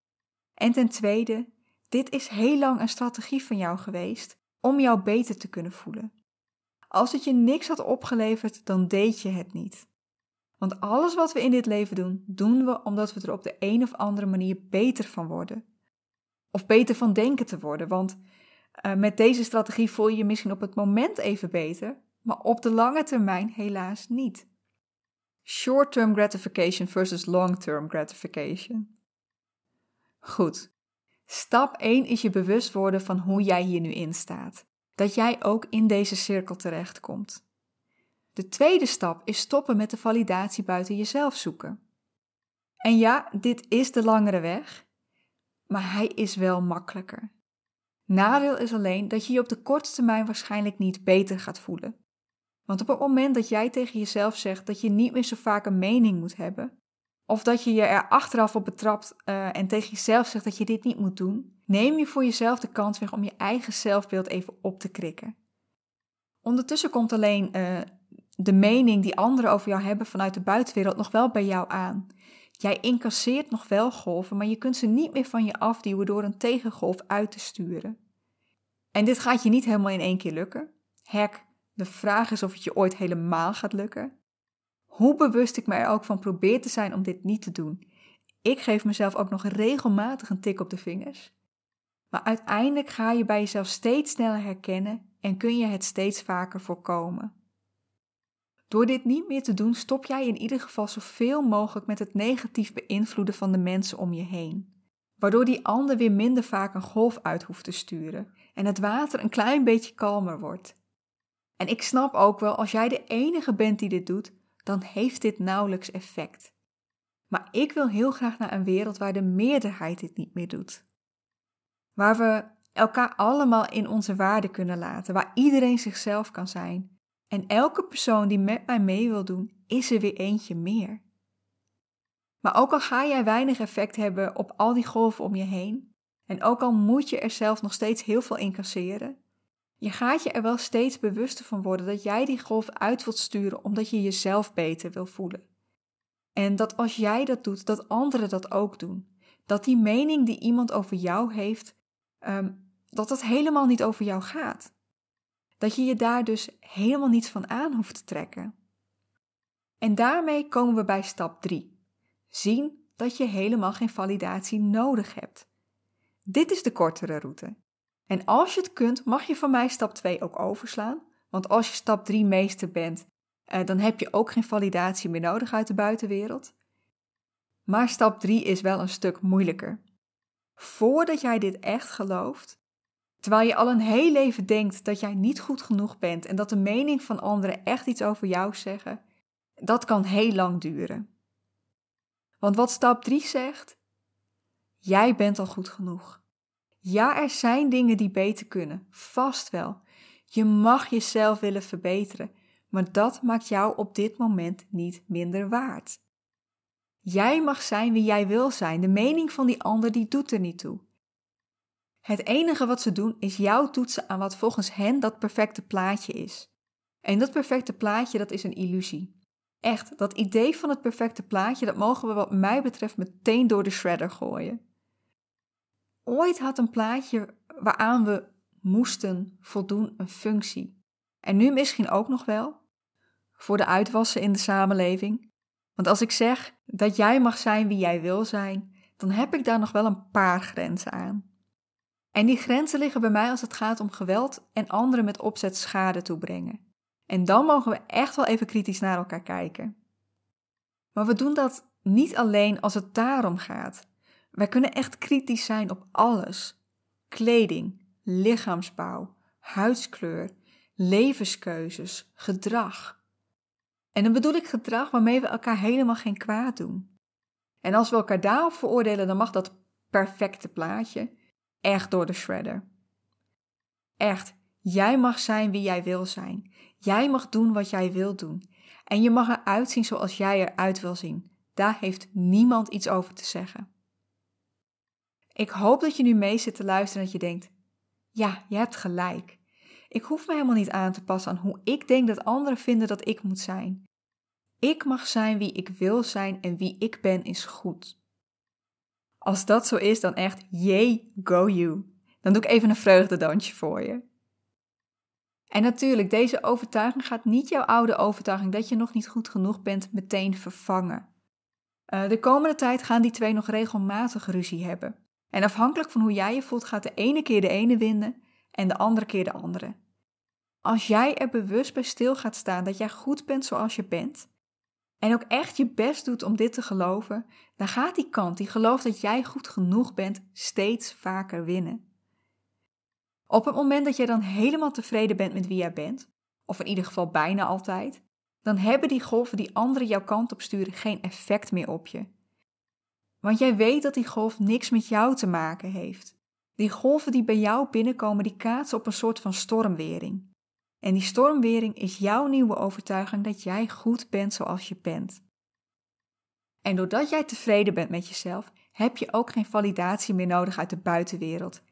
En 0.54 0.72
ten 0.72 0.88
tweede, 0.88 1.48
dit 1.88 2.10
is 2.10 2.28
heel 2.28 2.58
lang 2.58 2.80
een 2.80 2.88
strategie 2.88 3.44
van 3.44 3.56
jou 3.56 3.78
geweest 3.78 4.38
om 4.60 4.80
jou 4.80 5.00
beter 5.00 5.36
te 5.36 5.48
kunnen 5.48 5.72
voelen. 5.72 6.12
Als 6.88 7.12
het 7.12 7.24
je 7.24 7.32
niks 7.32 7.68
had 7.68 7.84
opgeleverd, 7.84 8.66
dan 8.66 8.88
deed 8.88 9.20
je 9.20 9.28
het 9.28 9.52
niet. 9.52 9.88
Want 10.60 10.80
alles 10.80 11.14
wat 11.14 11.32
we 11.32 11.42
in 11.42 11.50
dit 11.50 11.66
leven 11.66 11.96
doen, 11.96 12.24
doen 12.26 12.64
we 12.64 12.82
omdat 12.82 13.14
we 13.14 13.20
er 13.20 13.32
op 13.32 13.42
de 13.42 13.56
een 13.58 13.82
of 13.82 13.94
andere 13.94 14.26
manier 14.26 14.56
beter 14.68 15.04
van 15.04 15.26
worden. 15.26 15.64
Of 16.50 16.66
beter 16.66 16.94
van 16.94 17.12
denken 17.12 17.46
te 17.46 17.58
worden, 17.58 17.88
want 17.88 18.18
uh, 18.86 18.94
met 18.94 19.16
deze 19.16 19.44
strategie 19.44 19.90
voel 19.90 20.08
je 20.08 20.16
je 20.16 20.24
misschien 20.24 20.50
op 20.50 20.60
het 20.60 20.74
moment 20.74 21.18
even 21.18 21.50
beter, 21.50 22.02
maar 22.22 22.38
op 22.38 22.62
de 22.62 22.70
lange 22.70 23.02
termijn 23.02 23.48
helaas 23.48 24.08
niet. 24.08 24.48
Short-term 25.42 26.14
gratification 26.14 26.88
versus 26.88 27.26
long-term 27.26 27.88
gratification. 27.88 28.98
Goed. 30.18 30.72
Stap 31.26 31.76
1 31.76 32.04
is 32.04 32.22
je 32.22 32.30
bewust 32.30 32.72
worden 32.72 33.00
van 33.00 33.18
hoe 33.18 33.42
jij 33.42 33.62
hier 33.62 33.80
nu 33.80 33.92
in 33.92 34.14
staat. 34.14 34.66
Dat 34.94 35.14
jij 35.14 35.42
ook 35.42 35.66
in 35.70 35.86
deze 35.86 36.16
cirkel 36.16 36.56
terechtkomt. 36.56 37.49
De 38.32 38.48
tweede 38.48 38.86
stap 38.86 39.22
is 39.24 39.38
stoppen 39.38 39.76
met 39.76 39.90
de 39.90 39.96
validatie 39.96 40.64
buiten 40.64 40.96
jezelf 40.96 41.36
zoeken. 41.36 41.80
En 42.76 42.98
ja, 42.98 43.28
dit 43.40 43.66
is 43.68 43.92
de 43.92 44.04
langere 44.04 44.40
weg, 44.40 44.86
maar 45.66 45.92
hij 45.92 46.06
is 46.06 46.36
wel 46.36 46.62
makkelijker. 46.62 47.32
Nadeel 48.04 48.58
is 48.58 48.72
alleen 48.72 49.08
dat 49.08 49.26
je 49.26 49.32
je 49.32 49.40
op 49.40 49.48
de 49.48 49.62
korte 49.62 49.92
termijn 49.92 50.26
waarschijnlijk 50.26 50.78
niet 50.78 51.04
beter 51.04 51.40
gaat 51.40 51.60
voelen. 51.60 51.96
Want 52.64 52.80
op 52.80 52.88
het 52.88 52.98
moment 52.98 53.34
dat 53.34 53.48
jij 53.48 53.70
tegen 53.70 53.98
jezelf 53.98 54.36
zegt 54.36 54.66
dat 54.66 54.80
je 54.80 54.90
niet 54.90 55.12
meer 55.12 55.22
zo 55.22 55.36
vaak 55.36 55.66
een 55.66 55.78
mening 55.78 56.18
moet 56.20 56.36
hebben, 56.36 56.78
of 57.26 57.42
dat 57.42 57.64
je 57.64 57.72
je 57.72 57.82
er 57.82 58.08
achteraf 58.08 58.56
op 58.56 58.64
betrapt 58.64 59.14
uh, 59.24 59.56
en 59.56 59.66
tegen 59.66 59.90
jezelf 59.90 60.26
zegt 60.26 60.44
dat 60.44 60.56
je 60.56 60.64
dit 60.64 60.84
niet 60.84 60.98
moet 60.98 61.16
doen, 61.16 61.62
neem 61.66 61.98
je 61.98 62.06
voor 62.06 62.24
jezelf 62.24 62.58
de 62.58 62.68
kans 62.68 62.98
weg 62.98 63.12
om 63.12 63.24
je 63.24 63.36
eigen 63.36 63.72
zelfbeeld 63.72 64.26
even 64.26 64.54
op 64.62 64.80
te 64.80 64.88
krikken. 64.88 65.36
Ondertussen 66.40 66.90
komt 66.90 67.12
alleen 67.12 67.56
uh, 67.56 67.80
de 68.42 68.52
mening 68.52 69.02
die 69.02 69.16
anderen 69.16 69.50
over 69.50 69.68
jou 69.68 69.82
hebben 69.82 70.06
vanuit 70.06 70.34
de 70.34 70.40
buitenwereld 70.40 70.96
nog 70.96 71.10
wel 71.10 71.30
bij 71.30 71.44
jou 71.44 71.70
aan. 71.70 72.06
Jij 72.50 72.78
incasseert 72.80 73.50
nog 73.50 73.68
wel 73.68 73.90
golven, 73.92 74.36
maar 74.36 74.46
je 74.46 74.56
kunt 74.56 74.76
ze 74.76 74.86
niet 74.86 75.12
meer 75.12 75.24
van 75.24 75.44
je 75.44 75.52
afduwen 75.52 76.06
door 76.06 76.24
een 76.24 76.38
tegengolf 76.38 76.96
uit 77.06 77.30
te 77.30 77.38
sturen. 77.38 77.98
En 78.90 79.04
dit 79.04 79.18
gaat 79.18 79.42
je 79.42 79.50
niet 79.50 79.64
helemaal 79.64 79.90
in 79.90 80.00
één 80.00 80.18
keer 80.18 80.32
lukken. 80.32 80.70
Hek, 81.02 81.44
de 81.72 81.84
vraag 81.84 82.30
is 82.30 82.42
of 82.42 82.52
het 82.52 82.64
je 82.64 82.76
ooit 82.76 82.96
helemaal 82.96 83.54
gaat 83.54 83.72
lukken. 83.72 84.12
Hoe 84.86 85.16
bewust 85.16 85.56
ik 85.56 85.66
me 85.66 85.74
er 85.74 85.88
ook 85.88 86.04
van 86.04 86.18
probeer 86.18 86.60
te 86.60 86.68
zijn 86.68 86.94
om 86.94 87.02
dit 87.02 87.24
niet 87.24 87.42
te 87.42 87.52
doen. 87.52 87.88
Ik 88.42 88.60
geef 88.60 88.84
mezelf 88.84 89.14
ook 89.14 89.30
nog 89.30 89.46
regelmatig 89.46 90.30
een 90.30 90.40
tik 90.40 90.60
op 90.60 90.70
de 90.70 90.76
vingers. 90.76 91.32
Maar 92.08 92.22
uiteindelijk 92.22 92.88
ga 92.88 93.12
je 93.12 93.24
bij 93.24 93.38
jezelf 93.38 93.66
steeds 93.66 94.10
sneller 94.10 94.42
herkennen 94.42 95.14
en 95.20 95.36
kun 95.36 95.58
je 95.58 95.66
het 95.66 95.84
steeds 95.84 96.22
vaker 96.22 96.60
voorkomen. 96.60 97.39
Door 98.70 98.86
dit 98.86 99.04
niet 99.04 99.28
meer 99.28 99.42
te 99.42 99.54
doen, 99.54 99.74
stop 99.74 100.04
jij 100.04 100.26
in 100.26 100.36
ieder 100.36 100.60
geval 100.60 100.88
zoveel 100.88 101.42
mogelijk 101.42 101.86
met 101.86 101.98
het 101.98 102.14
negatief 102.14 102.72
beïnvloeden 102.72 103.34
van 103.34 103.52
de 103.52 103.58
mensen 103.58 103.98
om 103.98 104.12
je 104.12 104.22
heen. 104.22 104.74
Waardoor 105.16 105.44
die 105.44 105.66
ander 105.66 105.96
weer 105.96 106.12
minder 106.12 106.42
vaak 106.42 106.74
een 106.74 106.82
golf 106.82 107.18
uit 107.22 107.42
hoeft 107.42 107.64
te 107.64 107.70
sturen 107.70 108.32
en 108.54 108.66
het 108.66 108.78
water 108.78 109.22
een 109.22 109.28
klein 109.28 109.64
beetje 109.64 109.94
kalmer 109.94 110.40
wordt. 110.40 110.76
En 111.56 111.66
ik 111.66 111.82
snap 111.82 112.14
ook 112.14 112.40
wel, 112.40 112.54
als 112.56 112.70
jij 112.70 112.88
de 112.88 113.04
enige 113.04 113.54
bent 113.54 113.78
die 113.78 113.88
dit 113.88 114.06
doet, 114.06 114.32
dan 114.62 114.82
heeft 114.82 115.22
dit 115.22 115.38
nauwelijks 115.38 115.90
effect. 115.90 116.54
Maar 117.26 117.48
ik 117.50 117.72
wil 117.72 117.88
heel 117.88 118.10
graag 118.10 118.38
naar 118.38 118.52
een 118.52 118.64
wereld 118.64 118.98
waar 118.98 119.12
de 119.12 119.22
meerderheid 119.22 120.00
dit 120.00 120.16
niet 120.16 120.34
meer 120.34 120.48
doet. 120.48 120.84
Waar 121.92 122.16
we 122.16 122.44
elkaar 122.72 123.14
allemaal 123.14 123.68
in 123.68 123.88
onze 123.88 124.16
waarde 124.16 124.48
kunnen 124.48 124.78
laten, 124.78 125.14
waar 125.14 125.30
iedereen 125.34 125.78
zichzelf 125.78 126.30
kan 126.30 126.48
zijn 126.48 126.89
En 127.30 127.46
elke 127.46 127.84
persoon 127.84 128.28
die 128.28 128.38
met 128.38 128.66
mij 128.66 128.80
mee 128.80 129.08
wil 129.08 129.24
doen, 129.24 129.52
is 129.66 129.90
er 129.90 130.00
weer 130.00 130.14
eentje 130.14 130.54
meer. 130.54 131.02
Maar 132.40 132.56
ook 132.56 132.72
al 132.72 132.80
ga 132.80 133.06
jij 133.06 133.24
weinig 133.24 133.60
effect 133.60 133.96
hebben 133.96 134.36
op 134.36 134.52
al 134.56 134.74
die 134.74 134.86
golven 134.86 135.24
om 135.24 135.34
je 135.34 135.44
heen, 135.44 135.94
en 136.26 136.42
ook 136.42 136.60
al 136.60 136.72
moet 136.72 137.08
je 137.08 137.20
er 137.20 137.30
zelf 137.30 137.62
nog 137.62 137.72
steeds 137.72 138.04
heel 138.04 138.22
veel 138.22 138.36
incasseren, 138.36 139.18
je 139.76 139.90
gaat 139.90 140.22
je 140.22 140.30
er 140.30 140.42
wel 140.42 140.56
steeds 140.56 140.98
bewuster 140.98 141.44
van 141.44 141.62
worden 141.62 141.86
dat 141.86 142.02
jij 142.02 142.24
die 142.24 142.40
golf 142.40 142.70
uit 142.70 143.04
wilt 143.04 143.18
sturen 143.18 143.64
omdat 143.64 143.90
je 143.90 144.02
jezelf 144.02 144.54
beter 144.54 144.90
wil 144.90 145.06
voelen. 145.06 145.48
En 146.32 146.56
dat 146.56 146.76
als 146.76 146.96
jij 146.96 147.24
dat 147.24 147.44
doet, 147.44 147.66
dat 147.66 147.88
anderen 147.88 148.28
dat 148.28 148.50
ook 148.50 148.78
doen. 148.78 149.08
Dat 149.46 149.64
die 149.64 149.76
mening 149.76 150.26
die 150.26 150.40
iemand 150.40 150.72
over 150.72 150.96
jou 150.96 151.34
heeft, 151.34 151.74
ehm, 152.18 152.52
dat 152.88 153.08
dat 153.08 153.22
helemaal 153.22 153.66
niet 153.66 153.82
over 153.82 154.04
jou 154.04 154.22
gaat. 154.22 154.72
Dat 155.60 155.74
je 155.74 155.84
je 155.84 155.94
daar 155.94 156.24
dus 156.24 156.48
helemaal 156.60 157.08
niets 157.08 157.28
van 157.28 157.50
aan 157.50 157.74
hoeft 157.74 157.94
te 157.94 158.04
trekken. 158.04 158.54
En 159.78 159.94
daarmee 159.94 160.48
komen 160.48 160.74
we 160.74 160.84
bij 160.84 161.02
stap 161.02 161.42
3. 161.42 161.78
Zien 162.28 162.88
dat 162.96 163.16
je 163.16 163.24
helemaal 163.24 163.72
geen 163.72 163.88
validatie 163.88 164.60
nodig 164.60 165.14
hebt. 165.14 165.48
Dit 166.22 166.50
is 166.50 166.62
de 166.62 166.72
kortere 166.72 167.18
route. 167.18 167.56
En 168.06 168.24
als 168.24 168.54
je 168.54 168.60
het 168.60 168.72
kunt, 168.72 169.04
mag 169.04 169.22
je 169.22 169.36
van 169.36 169.50
mij 169.50 169.68
stap 169.68 169.94
2 169.94 170.22
ook 170.22 170.38
overslaan. 170.38 171.02
Want 171.28 171.48
als 171.48 171.68
je 171.68 171.74
stap 171.74 172.04
3 172.04 172.24
meester 172.24 172.70
bent, 172.70 173.06
eh, 173.44 173.64
dan 173.64 173.78
heb 173.78 174.00
je 174.00 174.12
ook 174.12 174.30
geen 174.30 174.44
validatie 174.44 175.10
meer 175.10 175.20
nodig 175.20 175.52
uit 175.52 175.66
de 175.66 175.74
buitenwereld. 175.74 176.54
Maar 177.62 177.88
stap 177.88 178.20
3 178.20 178.42
is 178.42 178.60
wel 178.60 178.80
een 178.80 178.88
stuk 178.88 179.20
moeilijker. 179.20 179.80
Voordat 180.54 181.20
jij 181.20 181.38
dit 181.38 181.58
echt 181.58 181.90
gelooft, 181.90 182.59
terwijl 183.20 183.48
je 183.48 183.54
al 183.54 183.70
een 183.70 183.80
heel 183.80 184.12
leven 184.12 184.46
denkt 184.46 184.84
dat 184.84 185.00
jij 185.00 185.14
niet 185.14 185.40
goed 185.40 185.62
genoeg 185.62 185.98
bent 185.98 186.26
en 186.26 186.36
dat 186.36 186.48
de 186.48 186.56
mening 186.56 187.02
van 187.02 187.20
anderen 187.20 187.64
echt 187.64 187.86
iets 187.86 188.02
over 188.02 188.26
jou 188.26 188.54
zeggen, 188.54 189.00
dat 189.54 189.84
kan 189.84 190.04
heel 190.04 190.32
lang 190.32 190.60
duren. 190.60 191.08
Want 192.38 192.56
wat 192.56 192.70
stap 192.70 193.04
3 193.04 193.20
zegt, 193.20 193.78
jij 194.78 195.14
bent 195.14 195.38
al 195.38 195.46
goed 195.46 195.68
genoeg. 195.68 196.22
Ja, 196.78 197.22
er 197.22 197.30
zijn 197.30 197.68
dingen 197.68 197.96
die 197.96 198.10
beter 198.10 198.46
kunnen, 198.46 198.86
vast 198.90 199.50
wel. 199.50 199.80
Je 200.24 200.44
mag 200.44 200.86
jezelf 200.86 201.40
willen 201.40 201.62
verbeteren, 201.62 202.32
maar 202.68 202.92
dat 202.92 203.22
maakt 203.22 203.48
jou 203.48 203.76
op 203.76 203.94
dit 203.94 204.16
moment 204.16 204.66
niet 204.68 205.02
minder 205.06 205.48
waard. 205.48 205.98
Jij 207.00 207.42
mag 207.42 207.62
zijn 207.62 207.92
wie 207.92 208.04
jij 208.04 208.26
wil 208.26 208.50
zijn, 208.50 208.80
de 208.80 208.88
mening 208.88 209.32
van 209.32 209.46
die 209.46 209.62
ander 209.62 209.92
die 209.92 210.08
doet 210.08 210.32
er 210.32 210.40
niet 210.40 210.58
toe. 210.58 210.80
Het 212.00 212.26
enige 212.26 212.66
wat 212.66 212.80
ze 212.80 212.92
doen 212.92 213.16
is 213.18 213.36
jou 213.36 213.70
toetsen 213.70 214.08
aan 214.08 214.18
wat 214.18 214.36
volgens 214.36 214.74
hen 214.74 215.00
dat 215.00 215.18
perfecte 215.18 215.62
plaatje 215.62 216.12
is. 216.12 216.50
En 217.00 217.18
dat 217.18 217.30
perfecte 217.30 217.72
plaatje, 217.72 218.18
dat 218.18 218.30
is 218.30 218.42
een 218.42 218.54
illusie. 218.54 219.18
Echt, 219.60 219.98
dat 219.98 220.12
idee 220.12 220.56
van 220.56 220.68
het 220.68 220.80
perfecte 220.80 221.22
plaatje, 221.22 221.66
dat 221.66 221.76
mogen 221.76 222.08
we 222.08 222.14
wat 222.14 222.30
mij 222.30 222.62
betreft 222.62 222.96
meteen 222.96 223.46
door 223.46 223.62
de 223.62 223.70
shredder 223.70 224.10
gooien. 224.10 224.60
Ooit 226.04 226.38
had 226.38 226.58
een 226.58 226.70
plaatje 226.70 227.34
waaraan 227.58 228.04
we 228.04 228.28
moesten 228.60 229.36
voldoen 229.40 229.94
een 229.96 230.08
functie. 230.08 230.84
En 231.20 231.36
nu 231.36 231.50
misschien 231.52 231.90
ook 231.90 232.08
nog 232.08 232.24
wel. 232.24 232.58
Voor 233.32 233.56
de 233.56 233.66
uitwassen 233.66 234.20
in 234.20 234.32
de 234.32 234.38
samenleving. 234.38 235.32
Want 235.74 235.88
als 235.88 236.00
ik 236.00 236.10
zeg 236.10 236.54
dat 236.64 236.96
jij 236.96 237.20
mag 237.20 237.38
zijn 237.38 237.68
wie 237.68 237.78
jij 237.78 238.00
wil 238.00 238.24
zijn, 238.24 238.74
dan 238.96 239.10
heb 239.10 239.34
ik 239.34 239.44
daar 239.44 239.58
nog 239.58 239.72
wel 239.72 239.86
een 239.86 240.10
paar 240.10 240.42
grenzen 240.42 240.92
aan. 240.92 241.29
En 242.10 242.26
die 242.26 242.36
grenzen 242.36 242.78
liggen 242.78 243.00
bij 243.00 243.10
mij 243.10 243.30
als 243.30 243.40
het 243.40 243.52
gaat 243.52 243.80
om 243.80 243.90
geweld 243.90 244.48
en 244.52 244.68
anderen 244.68 245.04
met 245.04 245.20
opzet 245.20 245.56
schade 245.56 246.02
toebrengen. 246.02 246.60
En 247.06 247.24
dan 247.24 247.44
mogen 247.44 247.72
we 247.72 247.80
echt 247.86 248.16
wel 248.16 248.26
even 248.26 248.46
kritisch 248.46 248.80
naar 248.80 248.96
elkaar 248.96 249.22
kijken. 249.22 249.76
Maar 250.92 251.06
we 251.06 251.14
doen 251.14 251.34
dat 251.34 251.68
niet 251.82 252.16
alleen 252.16 252.60
als 252.60 252.74
het 252.74 252.94
daarom 252.94 253.36
gaat. 253.36 253.88
Wij 254.30 254.48
kunnen 254.48 254.72
echt 254.72 254.98
kritisch 254.98 255.44
zijn 255.44 255.70
op 255.70 255.84
alles: 255.90 256.64
kleding, 257.08 257.82
lichaamsbouw, 258.02 259.14
huidskleur, 259.38 260.30
levenskeuzes, 260.74 262.10
gedrag. 262.14 263.04
En 263.92 264.02
dan 264.02 264.12
bedoel 264.12 264.34
ik 264.34 264.46
gedrag 264.46 264.90
waarmee 264.90 265.20
we 265.20 265.26
elkaar 265.26 265.58
helemaal 265.58 265.94
geen 265.94 266.16
kwaad 266.16 266.56
doen. 266.56 266.98
En 267.60 267.74
als 267.74 267.90
we 267.90 267.96
elkaar 267.96 268.20
daarop 268.20 268.52
veroordelen, 268.52 269.06
dan 269.06 269.16
mag 269.16 269.30
dat 269.30 269.54
perfecte 269.90 270.48
plaatje 270.48 271.10
echt 271.60 271.90
door 271.90 272.06
de 272.06 272.12
shredder. 272.12 272.68
Echt, 273.96 274.34
jij 274.58 274.98
mag 274.98 275.18
zijn 275.18 275.50
wie 275.50 275.62
jij 275.62 275.82
wil 275.82 276.06
zijn. 276.06 276.52
Jij 276.78 277.10
mag 277.10 277.28
doen 277.28 277.52
wat 277.52 277.70
jij 277.70 277.92
wil 277.92 278.16
doen. 278.16 278.42
En 278.84 279.02
je 279.02 279.10
mag 279.10 279.28
eruit 279.28 279.70
zien 279.70 279.84
zoals 279.84 280.16
jij 280.16 280.40
eruit 280.40 280.80
wil 280.80 280.94
zien. 280.94 281.30
Daar 281.54 281.78
heeft 281.80 282.08
niemand 282.12 282.68
iets 282.68 282.88
over 282.88 283.14
te 283.14 283.24
zeggen. 283.24 283.72
Ik 285.32 285.50
hoop 285.50 285.80
dat 285.80 285.96
je 285.96 286.02
nu 286.02 286.14
mee 286.14 286.38
zit 286.38 286.54
te 286.54 286.64
luisteren 286.64 287.06
en 287.06 287.12
dat 287.12 287.20
je 287.20 287.28
denkt: 287.28 287.50
ja, 288.10 288.44
je 288.48 288.56
hebt 288.56 288.76
gelijk. 288.76 289.38
Ik 289.88 290.02
hoef 290.02 290.26
me 290.26 290.32
helemaal 290.32 290.54
niet 290.54 290.70
aan 290.70 290.92
te 290.92 291.04
passen 291.04 291.32
aan 291.32 291.38
hoe 291.38 291.60
ik 291.64 291.88
denk 291.88 292.06
dat 292.06 292.24
anderen 292.24 292.58
vinden 292.58 292.88
dat 292.88 293.08
ik 293.08 293.22
moet 293.22 293.38
zijn. 293.38 293.84
Ik 294.58 294.84
mag 294.84 295.06
zijn 295.06 295.38
wie 295.38 295.52
ik 295.52 295.68
wil 295.68 296.02
zijn 296.02 296.40
en 296.40 296.56
wie 296.56 296.76
ik 296.78 296.98
ben 297.02 297.22
is 297.22 297.44
goed. 297.44 297.99
Als 299.22 299.44
dat 299.44 299.66
zo 299.66 299.76
is, 299.76 300.00
dan 300.00 300.14
echt, 300.14 300.44
yay, 300.50 301.12
go 301.22 301.48
you. 301.48 301.84
Dan 302.20 302.32
doe 302.32 302.42
ik 302.42 302.48
even 302.48 302.68
een 302.68 302.76
vreugdedansje 302.76 303.54
voor 303.54 303.82
je. 303.82 304.08
En 305.46 305.62
natuurlijk, 305.62 306.10
deze 306.10 306.42
overtuiging 306.42 307.06
gaat 307.06 307.24
niet 307.24 307.48
jouw 307.48 307.62
oude 307.62 307.96
overtuiging 307.96 308.52
dat 308.52 308.68
je 308.68 308.76
nog 308.76 308.92
niet 308.94 309.08
goed 309.08 309.28
genoeg 309.28 309.62
bent 309.62 309.92
meteen 309.92 310.36
vervangen. 310.36 311.08
Uh, 311.94 312.08
de 312.08 312.20
komende 312.20 312.56
tijd 312.56 312.82
gaan 312.82 313.02
die 313.02 313.10
twee 313.10 313.32
nog 313.32 313.46
regelmatig 313.46 314.26
ruzie 314.26 314.64
hebben. 314.64 314.96
En 315.30 315.42
afhankelijk 315.42 315.90
van 315.90 316.00
hoe 316.00 316.12
jij 316.12 316.34
je 316.34 316.42
voelt, 316.42 316.64
gaat 316.64 316.82
de 316.82 316.94
ene 316.94 317.22
keer 317.22 317.40
de 317.40 317.48
ene 317.48 317.76
winnen 317.76 318.22
en 318.50 318.68
de 318.68 318.76
andere 318.76 319.06
keer 319.06 319.24
de 319.24 319.32
andere. 319.32 319.74
Als 320.60 320.86
jij 320.86 321.16
er 321.16 321.28
bewust 321.28 321.74
bij 321.74 321.82
stil 321.82 322.16
gaat 322.16 322.36
staan 322.36 322.64
dat 322.64 322.78
jij 322.78 322.88
goed 322.88 323.26
bent 323.26 323.44
zoals 323.44 323.76
je 323.76 323.84
bent, 323.84 324.28
en 325.00 325.12
ook 325.12 325.22
echt 325.22 325.56
je 325.56 325.70
best 325.70 326.04
doet 326.04 326.22
om 326.22 326.36
dit 326.36 326.52
te 326.52 326.62
geloven, 326.62 327.26
dan 327.56 327.68
gaat 327.68 327.94
die 327.94 328.08
kant 328.08 328.36
die 328.36 328.46
gelooft 328.46 328.84
dat 328.84 329.00
jij 329.00 329.24
goed 329.24 329.48
genoeg 329.48 329.94
bent 329.94 330.20
steeds 330.32 330.94
vaker 330.94 331.44
winnen. 331.44 331.84
Op 333.26 333.44
het 333.44 333.54
moment 333.54 333.84
dat 333.84 333.96
jij 333.96 334.06
dan 334.06 334.20
helemaal 334.20 334.70
tevreden 334.70 335.16
bent 335.16 335.32
met 335.32 335.46
wie 335.46 335.56
jij 335.56 335.72
bent, 335.72 336.10
of 336.44 336.60
in 336.60 336.66
ieder 336.66 336.84
geval 336.84 337.10
bijna 337.10 337.44
altijd, 337.44 338.02
dan 338.42 338.56
hebben 338.56 338.88
die 338.88 339.02
golven 339.02 339.36
die 339.36 339.54
anderen 339.56 339.88
jouw 339.88 340.04
kant 340.04 340.32
op 340.32 340.42
sturen 340.42 340.72
geen 340.72 341.02
effect 341.02 341.52
meer 341.52 341.68
op 341.68 341.86
je. 341.86 342.06
Want 343.20 343.38
jij 343.38 343.56
weet 343.56 343.82
dat 343.82 343.94
die 343.94 344.06
golf 344.06 344.38
niks 344.38 344.70
met 344.70 344.86
jou 344.86 345.14
te 345.14 345.26
maken 345.26 345.70
heeft. 345.70 346.18
Die 346.54 346.70
golven 346.70 347.12
die 347.12 347.24
bij 347.24 347.38
jou 347.38 347.68
binnenkomen, 347.70 348.24
die 348.24 348.36
kaatsen 348.36 348.78
op 348.78 348.86
een 348.86 348.92
soort 348.92 349.20
van 349.20 349.32
stormwering. 349.32 350.29
En 350.80 350.92
die 350.92 351.02
stormwering 351.02 351.74
is 351.74 351.98
jouw 351.98 352.26
nieuwe 352.26 352.56
overtuiging 352.56 353.24
dat 353.24 353.42
jij 353.42 353.68
goed 353.68 354.10
bent 354.10 354.32
zoals 354.32 354.68
je 354.68 354.76
bent. 354.82 355.22
En 356.60 356.76
doordat 356.76 357.10
jij 357.10 357.24
tevreden 357.24 357.74
bent 357.74 357.90
met 357.90 358.08
jezelf, 358.08 358.52
heb 358.72 358.96
je 358.96 359.12
ook 359.12 359.32
geen 359.32 359.46
validatie 359.46 360.14
meer 360.14 360.26
nodig 360.26 360.58
uit 360.58 360.70
de 360.70 360.76
buitenwereld. 360.76 361.62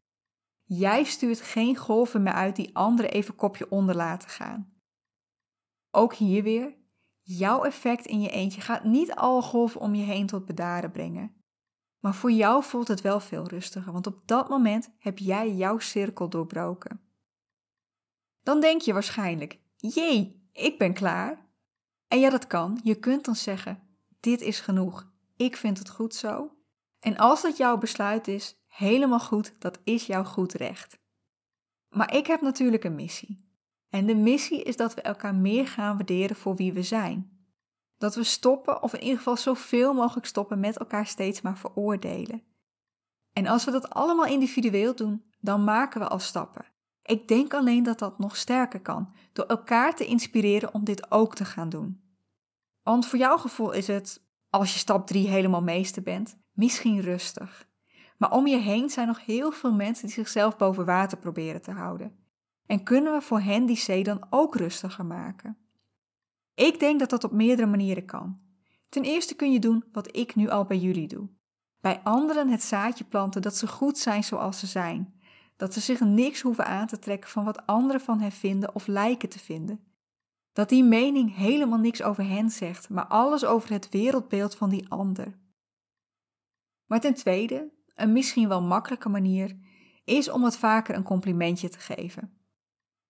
Jij 0.63 1.03
stuurt 1.03 1.41
geen 1.41 1.75
golven 1.75 2.23
meer 2.23 2.33
uit 2.33 2.55
die 2.55 2.75
anderen 2.75 3.11
even 3.11 3.35
kopje 3.35 3.69
onder 3.69 3.95
laten 3.95 4.29
gaan. 4.29 4.73
Ook 5.91 6.13
hier 6.13 6.43
weer, 6.43 6.75
jouw 7.21 7.63
effect 7.63 8.05
in 8.05 8.21
je 8.21 8.29
eentje 8.29 8.61
gaat 8.61 8.83
niet 8.83 9.13
alle 9.13 9.41
golven 9.41 9.81
om 9.81 9.95
je 9.95 10.03
heen 10.03 10.27
tot 10.27 10.45
bedaren 10.45 10.91
brengen. 10.91 11.33
Maar 11.99 12.15
voor 12.15 12.31
jou 12.31 12.63
voelt 12.63 12.87
het 12.87 13.01
wel 13.01 13.19
veel 13.19 13.47
rustiger, 13.47 13.91
want 13.91 14.07
op 14.07 14.27
dat 14.27 14.49
moment 14.49 14.89
heb 14.97 15.17
jij 15.17 15.53
jouw 15.53 15.79
cirkel 15.79 16.29
doorbroken. 16.29 17.08
Dan 18.43 18.59
denk 18.59 18.81
je 18.81 18.93
waarschijnlijk: 18.93 19.59
jee, 19.75 20.49
ik 20.51 20.77
ben 20.77 20.93
klaar. 20.93 21.47
En 22.07 22.19
ja, 22.19 22.29
dat 22.29 22.47
kan. 22.47 22.79
Je 22.83 22.95
kunt 22.95 23.25
dan 23.25 23.35
zeggen: 23.35 23.79
dit 24.19 24.41
is 24.41 24.59
genoeg. 24.59 25.07
Ik 25.35 25.57
vind 25.57 25.77
het 25.77 25.89
goed 25.89 26.15
zo. 26.15 26.51
En 26.99 27.17
als 27.17 27.41
dat 27.41 27.57
jouw 27.57 27.77
besluit 27.77 28.27
is, 28.27 28.55
helemaal 28.67 29.19
goed, 29.19 29.53
dat 29.59 29.79
is 29.83 30.05
jouw 30.05 30.23
goed 30.23 30.53
recht. 30.53 30.99
Maar 31.89 32.15
ik 32.15 32.27
heb 32.27 32.41
natuurlijk 32.41 32.83
een 32.83 32.95
missie. 32.95 33.47
En 33.89 34.05
de 34.05 34.15
missie 34.15 34.63
is 34.63 34.75
dat 34.75 34.93
we 34.93 35.01
elkaar 35.01 35.35
meer 35.35 35.67
gaan 35.67 35.95
waarderen 35.95 36.35
voor 36.35 36.55
wie 36.55 36.73
we 36.73 36.83
zijn. 36.83 37.37
Dat 37.97 38.15
we 38.15 38.23
stoppen, 38.23 38.83
of 38.83 38.93
in 38.93 39.01
ieder 39.01 39.17
geval 39.17 39.37
zoveel 39.37 39.93
mogelijk 39.93 40.25
stoppen 40.25 40.59
met 40.59 40.77
elkaar 40.77 41.05
steeds 41.05 41.41
maar 41.41 41.57
veroordelen. 41.57 42.43
En 43.33 43.47
als 43.47 43.65
we 43.65 43.71
dat 43.71 43.89
allemaal 43.89 44.25
individueel 44.25 44.95
doen, 44.95 45.23
dan 45.39 45.63
maken 45.63 46.01
we 46.01 46.07
al 46.07 46.19
stappen. 46.19 46.65
Ik 47.09 47.27
denk 47.27 47.53
alleen 47.53 47.83
dat 47.83 47.99
dat 47.99 48.19
nog 48.19 48.35
sterker 48.37 48.79
kan, 48.79 49.13
door 49.33 49.45
elkaar 49.45 49.95
te 49.95 50.05
inspireren 50.05 50.73
om 50.73 50.83
dit 50.83 51.11
ook 51.11 51.35
te 51.35 51.45
gaan 51.45 51.69
doen. 51.69 52.01
Want 52.83 53.05
voor 53.05 53.19
jouw 53.19 53.37
gevoel 53.37 53.71
is 53.71 53.87
het, 53.87 54.23
als 54.49 54.73
je 54.73 54.79
stap 54.79 55.07
3 55.07 55.27
helemaal 55.27 55.61
meester 55.61 56.03
bent, 56.03 56.37
misschien 56.51 57.01
rustig. 57.01 57.67
Maar 58.17 58.31
om 58.31 58.47
je 58.47 58.57
heen 58.57 58.89
zijn 58.89 59.07
nog 59.07 59.25
heel 59.25 59.51
veel 59.51 59.73
mensen 59.73 60.05
die 60.05 60.15
zichzelf 60.15 60.57
boven 60.57 60.85
water 60.85 61.17
proberen 61.17 61.61
te 61.61 61.71
houden. 61.71 62.15
En 62.65 62.83
kunnen 62.83 63.13
we 63.13 63.21
voor 63.21 63.39
hen 63.39 63.65
die 63.65 63.83
C 63.85 64.05
dan 64.05 64.27
ook 64.29 64.55
rustiger 64.55 65.05
maken? 65.05 65.57
Ik 66.55 66.79
denk 66.79 66.99
dat 66.99 67.09
dat 67.09 67.23
op 67.23 67.31
meerdere 67.31 67.67
manieren 67.67 68.05
kan. 68.05 68.39
Ten 68.89 69.03
eerste 69.03 69.35
kun 69.35 69.51
je 69.51 69.59
doen 69.59 69.83
wat 69.91 70.15
ik 70.15 70.35
nu 70.35 70.49
al 70.49 70.65
bij 70.65 70.77
jullie 70.77 71.07
doe. 71.07 71.29
Bij 71.81 72.01
anderen 72.03 72.49
het 72.49 72.63
zaadje 72.63 73.03
planten 73.03 73.41
dat 73.41 73.55
ze 73.55 73.67
goed 73.67 73.97
zijn 73.97 74.23
zoals 74.23 74.59
ze 74.59 74.67
zijn. 74.67 75.18
Dat 75.59 75.73
ze 75.73 75.79
zich 75.79 75.99
niks 75.99 76.41
hoeven 76.41 76.65
aan 76.65 76.87
te 76.87 76.99
trekken 76.99 77.29
van 77.29 77.43
wat 77.43 77.65
anderen 77.65 78.01
van 78.01 78.19
hen 78.19 78.31
vinden 78.31 78.75
of 78.75 78.87
lijken 78.87 79.29
te 79.29 79.39
vinden. 79.39 79.83
Dat 80.53 80.69
die 80.69 80.83
mening 80.83 81.35
helemaal 81.35 81.79
niks 81.79 82.03
over 82.03 82.27
hen 82.27 82.49
zegt, 82.49 82.89
maar 82.89 83.05
alles 83.05 83.45
over 83.45 83.71
het 83.71 83.89
wereldbeeld 83.89 84.55
van 84.55 84.69
die 84.69 84.89
ander. 84.89 85.39
Maar 86.85 86.99
ten 86.99 87.13
tweede, 87.13 87.71
een 87.95 88.13
misschien 88.13 88.47
wel 88.47 88.61
makkelijke 88.61 89.09
manier, 89.09 89.57
is 90.03 90.29
om 90.29 90.41
wat 90.41 90.57
vaker 90.57 90.95
een 90.95 91.03
complimentje 91.03 91.69
te 91.69 91.79
geven. 91.79 92.33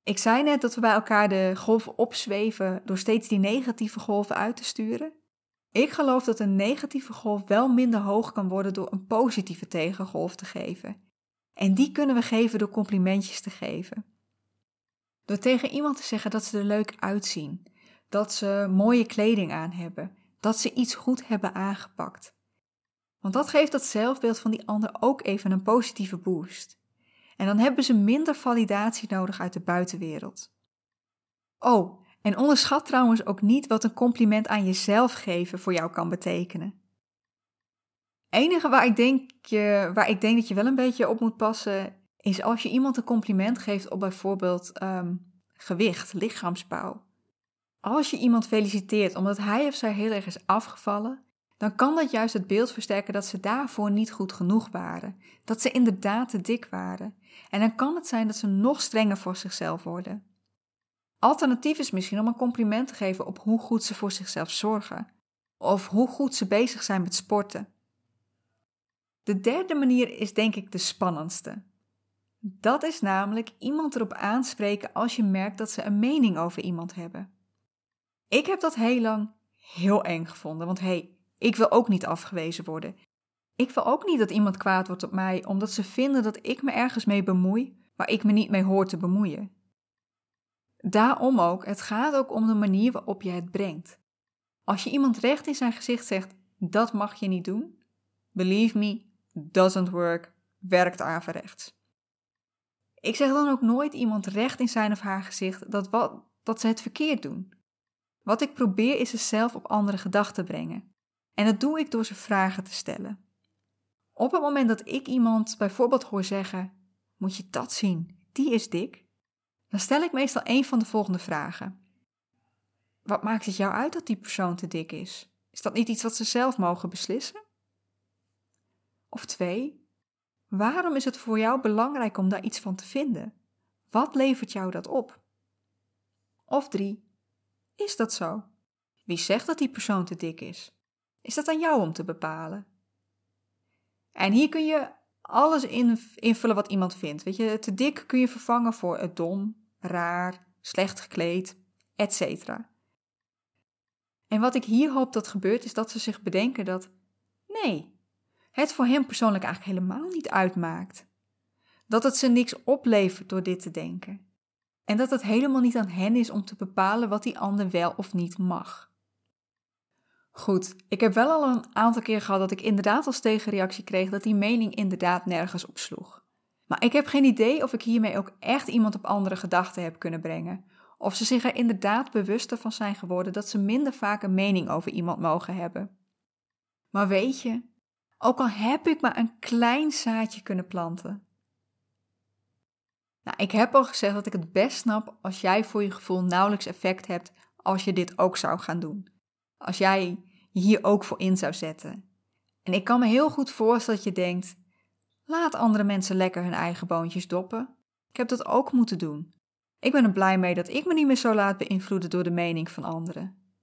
Ik 0.04 0.18
zei 0.18 0.44
net 0.44 0.62
dat 0.62 0.76
we 0.76 0.82
bij 0.82 0.94
elkaar 0.94 1.30
de 1.30 1.54
golven 1.56 1.98
opzweven 1.98 2.82
door 2.86 2.98
steeds 2.98 3.28
die 3.28 3.40
negatieve 3.40 4.00
golven 4.00 4.36
uit 4.36 4.56
te 4.56 4.64
sturen. 4.64 5.14
Ik 5.72 5.90
geloof 5.90 6.24
dat 6.24 6.40
een 6.40 6.56
negatieve 6.56 7.14
golf 7.14 7.48
wel 7.48 7.68
minder 7.68 8.00
hoog 8.00 8.32
kan 8.32 8.48
worden 8.48 8.74
door 8.74 8.92
een 8.92 9.06
positieve 9.06 9.68
tegengolf 9.68 10.36
te 10.36 10.46
geven. 10.46 11.09
En 11.60 11.74
die 11.74 11.92
kunnen 11.92 12.16
we 12.16 12.22
geven 12.22 12.60
door 12.60 12.70
complimentjes 12.70 13.42
te 13.42 13.50
geven. 13.50 14.06
Door 15.26 15.38
tegen 15.38 15.70
iemand 15.70 15.98
te 15.98 16.04
zeggen 16.04 16.32
dat 16.32 16.44
ze 16.44 16.58
er 16.58 16.64
leuk 16.64 16.96
uitzien, 17.00 17.66
dat 18.10 18.34
ze 18.34 18.68
mooie 18.70 19.06
kleding 19.06 19.52
aan 19.52 19.72
hebben, 19.72 20.18
dat 20.40 20.58
ze 20.58 20.74
iets 20.74 20.96
goed 20.96 21.28
hebben 21.28 21.56
aangepakt. 21.56 22.36
Want 23.20 23.34
dat 23.34 23.50
geeft 23.50 23.72
dat 23.72 23.84
zelfbeeld 23.84 24.40
van 24.40 24.52
die 24.52 24.68
ander 24.68 24.96
ook 25.00 25.26
even 25.26 25.52
een 25.52 25.62
positieve 25.62 26.18
boost. 26.18 26.80
En 27.36 27.46
dan 27.46 27.58
hebben 27.58 27.84
ze 27.84 27.94
minder 27.94 28.36
validatie 28.36 29.10
nodig 29.12 29.40
uit 29.40 29.54
de 29.54 29.62
buitenwereld. 29.62 30.54
Oh, 31.58 32.06
en 32.22 32.38
onderschat 32.38 32.86
trouwens 32.86 33.26
ook 33.26 33.42
niet 33.42 33.68
wat 33.68 33.84
een 33.84 33.94
compliment 33.94 34.48
aan 34.48 34.66
jezelf 34.66 35.14
geven 35.14 35.60
voor 35.60 35.74
jou 35.74 35.92
kan 35.92 36.10
betekenen. 36.10 36.79
Enige 38.30 38.70
waar 38.70 38.86
ik 38.86 38.96
denk, 38.96 39.32
je, 39.42 39.92
waar 39.94 40.10
ik 40.10 40.22
denk 40.22 40.38
dat 40.38 40.48
je 40.48 40.54
wel 40.54 40.66
een 40.66 40.76
beetje 40.76 41.10
op 41.10 41.20
moet 41.20 41.38
passen, 41.38 41.96
is 42.18 42.42
als 42.42 42.64
je 42.64 42.70
iemand 42.70 42.98
een 42.98 43.04
compliment 43.04 43.60
geeft 43.60 43.90
op 43.90 44.00
bijvoorbeeld 44.00 44.82
um, 44.84 45.32
gewicht, 45.54 46.14
lichaamsbouw. 46.14 47.04
Als 47.80 48.10
je 48.10 48.18
iemand 48.18 48.48
feliciteert 48.48 49.16
omdat 49.16 49.38
hij 49.38 49.68
of 49.68 49.76
zij 49.76 49.92
heel 49.92 50.12
erg 50.12 50.26
is 50.26 50.46
afgevallen, 50.46 51.24
dan 51.58 51.76
kan 51.76 51.96
dat 51.96 52.12
juist 52.12 52.34
het 52.34 52.48
beeld 52.48 52.72
versterken 52.72 53.14
dat 53.14 53.26
ze 53.26 53.40
daarvoor 53.40 53.92
niet 53.92 54.12
goed 54.12 54.34
genoeg 54.34 54.70
waren, 54.72 55.22
dat 55.44 55.62
ze 55.62 55.72
inderdaad 55.72 56.30
te 56.30 56.42
dik 56.42 56.68
waren. 56.70 57.16
En 57.50 57.60
dan 57.60 57.76
kan 57.76 57.96
het 57.96 58.08
zijn 58.08 58.28
dat 58.28 58.36
ze 58.36 58.48
nog 58.48 58.82
strenger 58.82 59.18
voor 59.18 59.36
zichzelf 59.36 59.84
worden. 59.84 60.24
Alternatief 61.20 61.78
is 61.78 61.92
misschien 61.92 62.20
om 62.20 62.28
een 62.28 62.36
compliment 62.36 62.88
te 62.88 62.94
geven 62.94 63.26
op 63.26 63.40
hoe 63.40 63.60
goed 63.60 63.84
ze 63.84 63.96
voor 63.96 64.12
zichzelf 64.12 64.52
zorgen, 64.52 65.08
of 65.58 65.88
hoe 65.88 66.08
goed 66.08 66.36
ze 66.36 66.48
bezig 66.48 66.84
zijn 66.84 67.02
met 67.02 67.16
sporten. 67.16 67.68
De 69.30 69.40
derde 69.40 69.76
manier 69.76 70.20
is 70.20 70.34
denk 70.34 70.56
ik 70.56 70.72
de 70.72 70.78
spannendste. 70.78 71.64
Dat 72.40 72.84
is 72.84 73.02
namelijk 73.02 73.52
iemand 73.60 73.96
erop 73.96 74.14
aanspreken 74.14 74.94
als 74.94 75.16
je 75.16 75.24
merkt 75.24 75.58
dat 75.58 75.72
ze 75.72 75.84
een 75.84 76.00
mening 76.00 76.38
over 76.38 76.64
iemand 76.64 76.96
hebben. 76.96 77.34
Ik 78.28 78.46
heb 78.46 78.60
dat 78.60 78.76
heel 78.76 79.02
lang 79.02 79.32
heel 79.56 80.04
eng 80.04 80.26
gevonden, 80.26 80.66
want 80.68 80.80
hé, 80.80 80.86
hey, 80.86 81.18
ik 81.38 81.56
wil 81.56 81.72
ook 81.72 81.88
niet 81.88 82.06
afgewezen 82.06 82.64
worden. 82.64 82.96
Ik 83.56 83.70
wil 83.70 83.86
ook 83.86 84.06
niet 84.06 84.20
dat 84.20 84.32
iemand 84.32 84.58
kwaad 84.58 84.88
wordt 84.88 85.04
op 85.04 85.12
mij 85.12 85.46
omdat 85.46 85.72
ze 85.72 85.84
vinden 85.84 86.24
dat 86.24 86.48
ik 86.48 86.62
me 86.62 86.72
ergens 86.72 87.06
mee 87.06 87.24
bemoei 87.24 87.86
waar 87.96 88.10
ik 88.10 88.24
me 88.24 88.32
niet 88.32 88.50
mee 88.50 88.64
hoor 88.64 88.86
te 88.86 88.98
bemoeien. 88.98 89.52
Daarom 90.78 91.40
ook, 91.40 91.66
het 91.66 91.82
gaat 91.82 92.16
ook 92.16 92.32
om 92.32 92.48
de 92.48 92.54
manier 92.54 92.92
waarop 92.92 93.22
je 93.22 93.32
het 93.32 93.52
brengt. 93.52 94.00
Als 94.64 94.84
je 94.84 94.90
iemand 94.90 95.18
recht 95.18 95.48
in 95.48 95.56
zijn 95.56 95.72
gezicht 95.74 96.06
zegt: 96.06 96.36
dat 96.58 96.94
mag 96.94 97.16
je 97.16 97.28
niet 97.28 97.46
doen, 97.46 97.84
believe 98.32 98.78
me, 98.78 99.08
doesn't 99.32 99.90
work, 99.90 100.34
werkt 100.58 101.02
averechts. 101.02 101.78
Ik 103.00 103.16
zeg 103.16 103.30
dan 103.30 103.50
ook 103.50 103.62
nooit 103.62 103.94
iemand 103.94 104.26
recht 104.26 104.60
in 104.60 104.68
zijn 104.68 104.92
of 104.92 105.00
haar 105.00 105.24
gezicht 105.24 105.72
dat, 105.72 105.90
wat, 105.90 106.24
dat 106.44 106.60
ze 106.60 106.68
het 106.68 106.82
verkeerd 106.82 107.22
doen. 107.22 107.54
Wat 108.24 108.42
ik 108.42 108.54
probeer 108.54 109.00
is 109.00 109.10
ze 109.10 109.18
zelf 109.18 109.56
op 109.56 109.68
andere 109.68 109.98
gedachten 109.98 110.46
brengen. 110.46 110.94
En 111.34 111.46
dat 111.46 111.60
doe 111.60 111.80
ik 111.80 111.92
door 111.92 112.06
ze 112.06 112.16
vragen 112.16 112.64
te 112.64 112.74
stellen. 112.74 113.24
Op 114.14 114.32
het 114.32 114.42
moment 114.42 114.68
dat 114.68 114.88
ik 114.88 115.08
iemand 115.08 115.56
bijvoorbeeld 115.58 116.04
hoor 116.04 116.24
zeggen: 116.24 116.74
Moet 117.18 117.36
je 117.36 117.50
dat 117.50 117.74
zien? 117.74 118.20
Die 118.32 118.54
is 118.54 118.70
dik. 118.70 119.06
Dan 119.68 119.80
stel 119.80 120.02
ik 120.02 120.12
meestal 120.12 120.42
een 120.46 120.66
van 120.66 120.80
de 120.80 120.86
volgende 120.86 121.20
vragen. 121.20 121.80
Wat 123.02 123.24
maakt 123.24 123.46
het 123.46 123.56
jou 123.56 123.74
uit 123.74 123.94
dat 123.94 124.06
die 124.06 124.18
persoon 124.18 124.56
te 124.56 124.68
dik 124.68 124.92
is? 124.92 125.30
Is 125.52 125.62
dat 125.62 125.74
niet 125.74 125.88
iets 125.90 126.04
wat 126.04 126.16
ze 126.16 126.24
zelf 126.24 126.58
mogen 126.58 126.90
beslissen? 126.90 127.44
Of 129.10 129.26
twee, 129.26 129.88
waarom 130.48 130.96
is 130.96 131.06
het 131.06 131.18
voor 131.18 131.40
jou 131.40 131.62
belangrijk 131.62 132.18
om 132.18 132.30
daar 132.30 132.44
iets 132.44 132.60
van 132.60 132.76
te 132.76 132.86
vinden? 132.86 133.34
Wat 133.90 134.16
levert 134.16 134.52
jou 134.52 134.72
dat 134.72 134.88
op? 134.88 135.22
Of 136.46 136.70
drie, 136.70 137.10
is 137.76 137.96
dat 137.96 138.14
zo? 138.14 138.44
Wie 139.06 139.18
zegt 139.18 139.46
dat 139.46 139.58
die 139.58 139.70
persoon 139.70 140.06
te 140.06 140.16
dik 140.16 140.42
is? 140.42 140.72
Is 141.22 141.36
dat 141.36 141.48
aan 141.48 141.60
jou 141.60 141.82
om 141.82 141.94
te 141.94 142.04
bepalen? 142.04 142.68
En 144.12 144.32
hier 144.32 144.50
kun 144.50 144.66
je 144.66 144.92
alles 145.22 145.64
invullen 146.16 146.56
wat 146.56 146.68
iemand 146.68 146.96
vindt. 146.96 147.24
Weet 147.24 147.36
je, 147.36 147.60
te 147.60 147.74
dik 147.74 148.04
kun 148.08 148.20
je 148.20 148.28
vervangen 148.28 148.74
voor 148.74 149.14
dom, 149.14 149.68
raar, 149.80 150.48
slecht 150.62 151.00
gekleed, 151.00 151.58
etc. 151.96 152.50
En 154.28 154.42
wat 154.42 154.56
ik 154.56 154.64
hier 154.64 154.92
hoop 154.92 155.14
dat 155.14 155.28
gebeurt, 155.28 155.64
is 155.64 155.74
dat 155.74 155.92
ze 155.92 156.00
zich 156.00 156.22
bedenken 156.22 156.66
dat 156.66 156.90
nee, 157.48 157.99
het 158.52 158.74
voor 158.74 158.86
hem 158.86 159.06
persoonlijk 159.06 159.44
eigenlijk 159.44 159.76
helemaal 159.76 160.10
niet 160.10 160.30
uitmaakt. 160.30 161.08
Dat 161.88 162.04
het 162.04 162.18
ze 162.18 162.28
niks 162.28 162.64
oplevert 162.64 163.30
door 163.30 163.44
dit 163.44 163.62
te 163.62 163.72
denken. 163.72 164.28
En 164.86 164.98
dat 164.98 165.10
het 165.10 165.22
helemaal 165.22 165.62
niet 165.62 165.78
aan 165.78 165.88
hen 165.88 166.16
is 166.16 166.30
om 166.30 166.46
te 166.46 166.56
bepalen 166.56 167.10
wat 167.10 167.24
die 167.24 167.40
ander 167.40 167.70
wel 167.70 167.94
of 167.98 168.14
niet 168.14 168.38
mag. 168.38 168.92
Goed, 170.32 170.76
ik 170.88 171.02
heb 171.02 171.14
wel 171.14 171.32
al 171.32 171.56
een 171.56 171.76
aantal 171.76 172.02
keer 172.02 172.22
gehad 172.22 172.40
dat 172.40 172.52
ik 172.52 172.62
inderdaad 172.62 173.06
als 173.06 173.20
tegenreactie 173.20 173.84
kreeg 173.84 174.10
dat 174.10 174.24
die 174.24 174.36
mening 174.36 174.76
inderdaad 174.76 175.26
nergens 175.26 175.66
op 175.66 175.78
sloeg. 175.78 176.24
Maar 176.66 176.84
ik 176.84 176.94
heb 176.94 177.06
geen 177.06 177.24
idee 177.24 177.64
of 177.64 177.74
ik 177.74 177.82
hiermee 177.82 178.18
ook 178.18 178.32
echt 178.40 178.68
iemand 178.68 178.96
op 178.96 179.06
andere 179.06 179.36
gedachten 179.36 179.84
heb 179.84 180.00
kunnen 180.00 180.22
brengen. 180.22 180.66
Of 180.98 181.16
ze 181.16 181.26
zich 181.26 181.44
er 181.44 181.56
inderdaad 181.56 182.12
bewuster 182.12 182.58
van 182.58 182.72
zijn 182.72 182.96
geworden 182.96 183.34
dat 183.34 183.50
ze 183.50 183.58
minder 183.58 183.94
vaak 183.94 184.24
een 184.24 184.34
mening 184.34 184.70
over 184.70 184.92
iemand 184.92 185.20
mogen 185.20 185.56
hebben. 185.56 185.98
Maar 186.90 187.08
weet 187.08 187.42
je, 187.42 187.62
ook 188.20 188.40
al 188.40 188.50
heb 188.50 188.88
ik 188.88 189.02
maar 189.02 189.18
een 189.18 189.40
klein 189.40 189.92
zaadje 189.92 190.42
kunnen 190.42 190.68
planten. 190.68 191.28
Nou, 193.24 193.38
ik 193.38 193.52
heb 193.52 193.76
al 193.76 193.86
gezegd 193.86 194.14
dat 194.14 194.26
ik 194.26 194.34
het 194.34 194.52
best 194.52 194.78
snap 194.78 195.18
als 195.22 195.42
jij 195.42 195.64
voor 195.64 195.84
je 195.84 195.92
gevoel 195.92 196.24
nauwelijks 196.24 196.66
effect 196.66 197.08
hebt 197.08 197.32
als 197.56 197.84
je 197.84 197.94
dit 197.94 198.18
ook 198.18 198.38
zou 198.38 198.60
gaan 198.60 198.80
doen. 198.80 199.08
Als 199.58 199.78
jij 199.78 200.06
je 200.52 200.60
hier 200.60 200.84
ook 200.84 201.04
voor 201.04 201.20
in 201.20 201.38
zou 201.38 201.54
zetten. 201.54 202.10
En 202.64 202.74
ik 202.74 202.84
kan 202.84 203.00
me 203.00 203.08
heel 203.08 203.30
goed 203.30 203.52
voorstellen 203.52 204.04
dat 204.04 204.16
je 204.16 204.22
denkt: 204.22 204.56
laat 205.26 205.56
andere 205.56 205.84
mensen 205.84 206.16
lekker 206.16 206.44
hun 206.44 206.54
eigen 206.54 206.88
boontjes 206.88 207.28
doppen. 207.28 207.78
Ik 208.10 208.18
heb 208.18 208.28
dat 208.28 208.46
ook 208.46 208.72
moeten 208.72 208.98
doen. 208.98 209.34
Ik 209.80 209.92
ben 209.92 210.04
er 210.04 210.12
blij 210.12 210.38
mee 210.38 210.54
dat 210.54 210.70
ik 210.70 210.86
me 210.86 210.94
niet 210.94 211.08
meer 211.08 211.16
zo 211.16 211.34
laat 211.34 211.58
beïnvloeden 211.58 212.10
door 212.10 212.24
de 212.24 212.32
mening 212.32 212.72
van 212.72 212.84
anderen. 212.84 213.54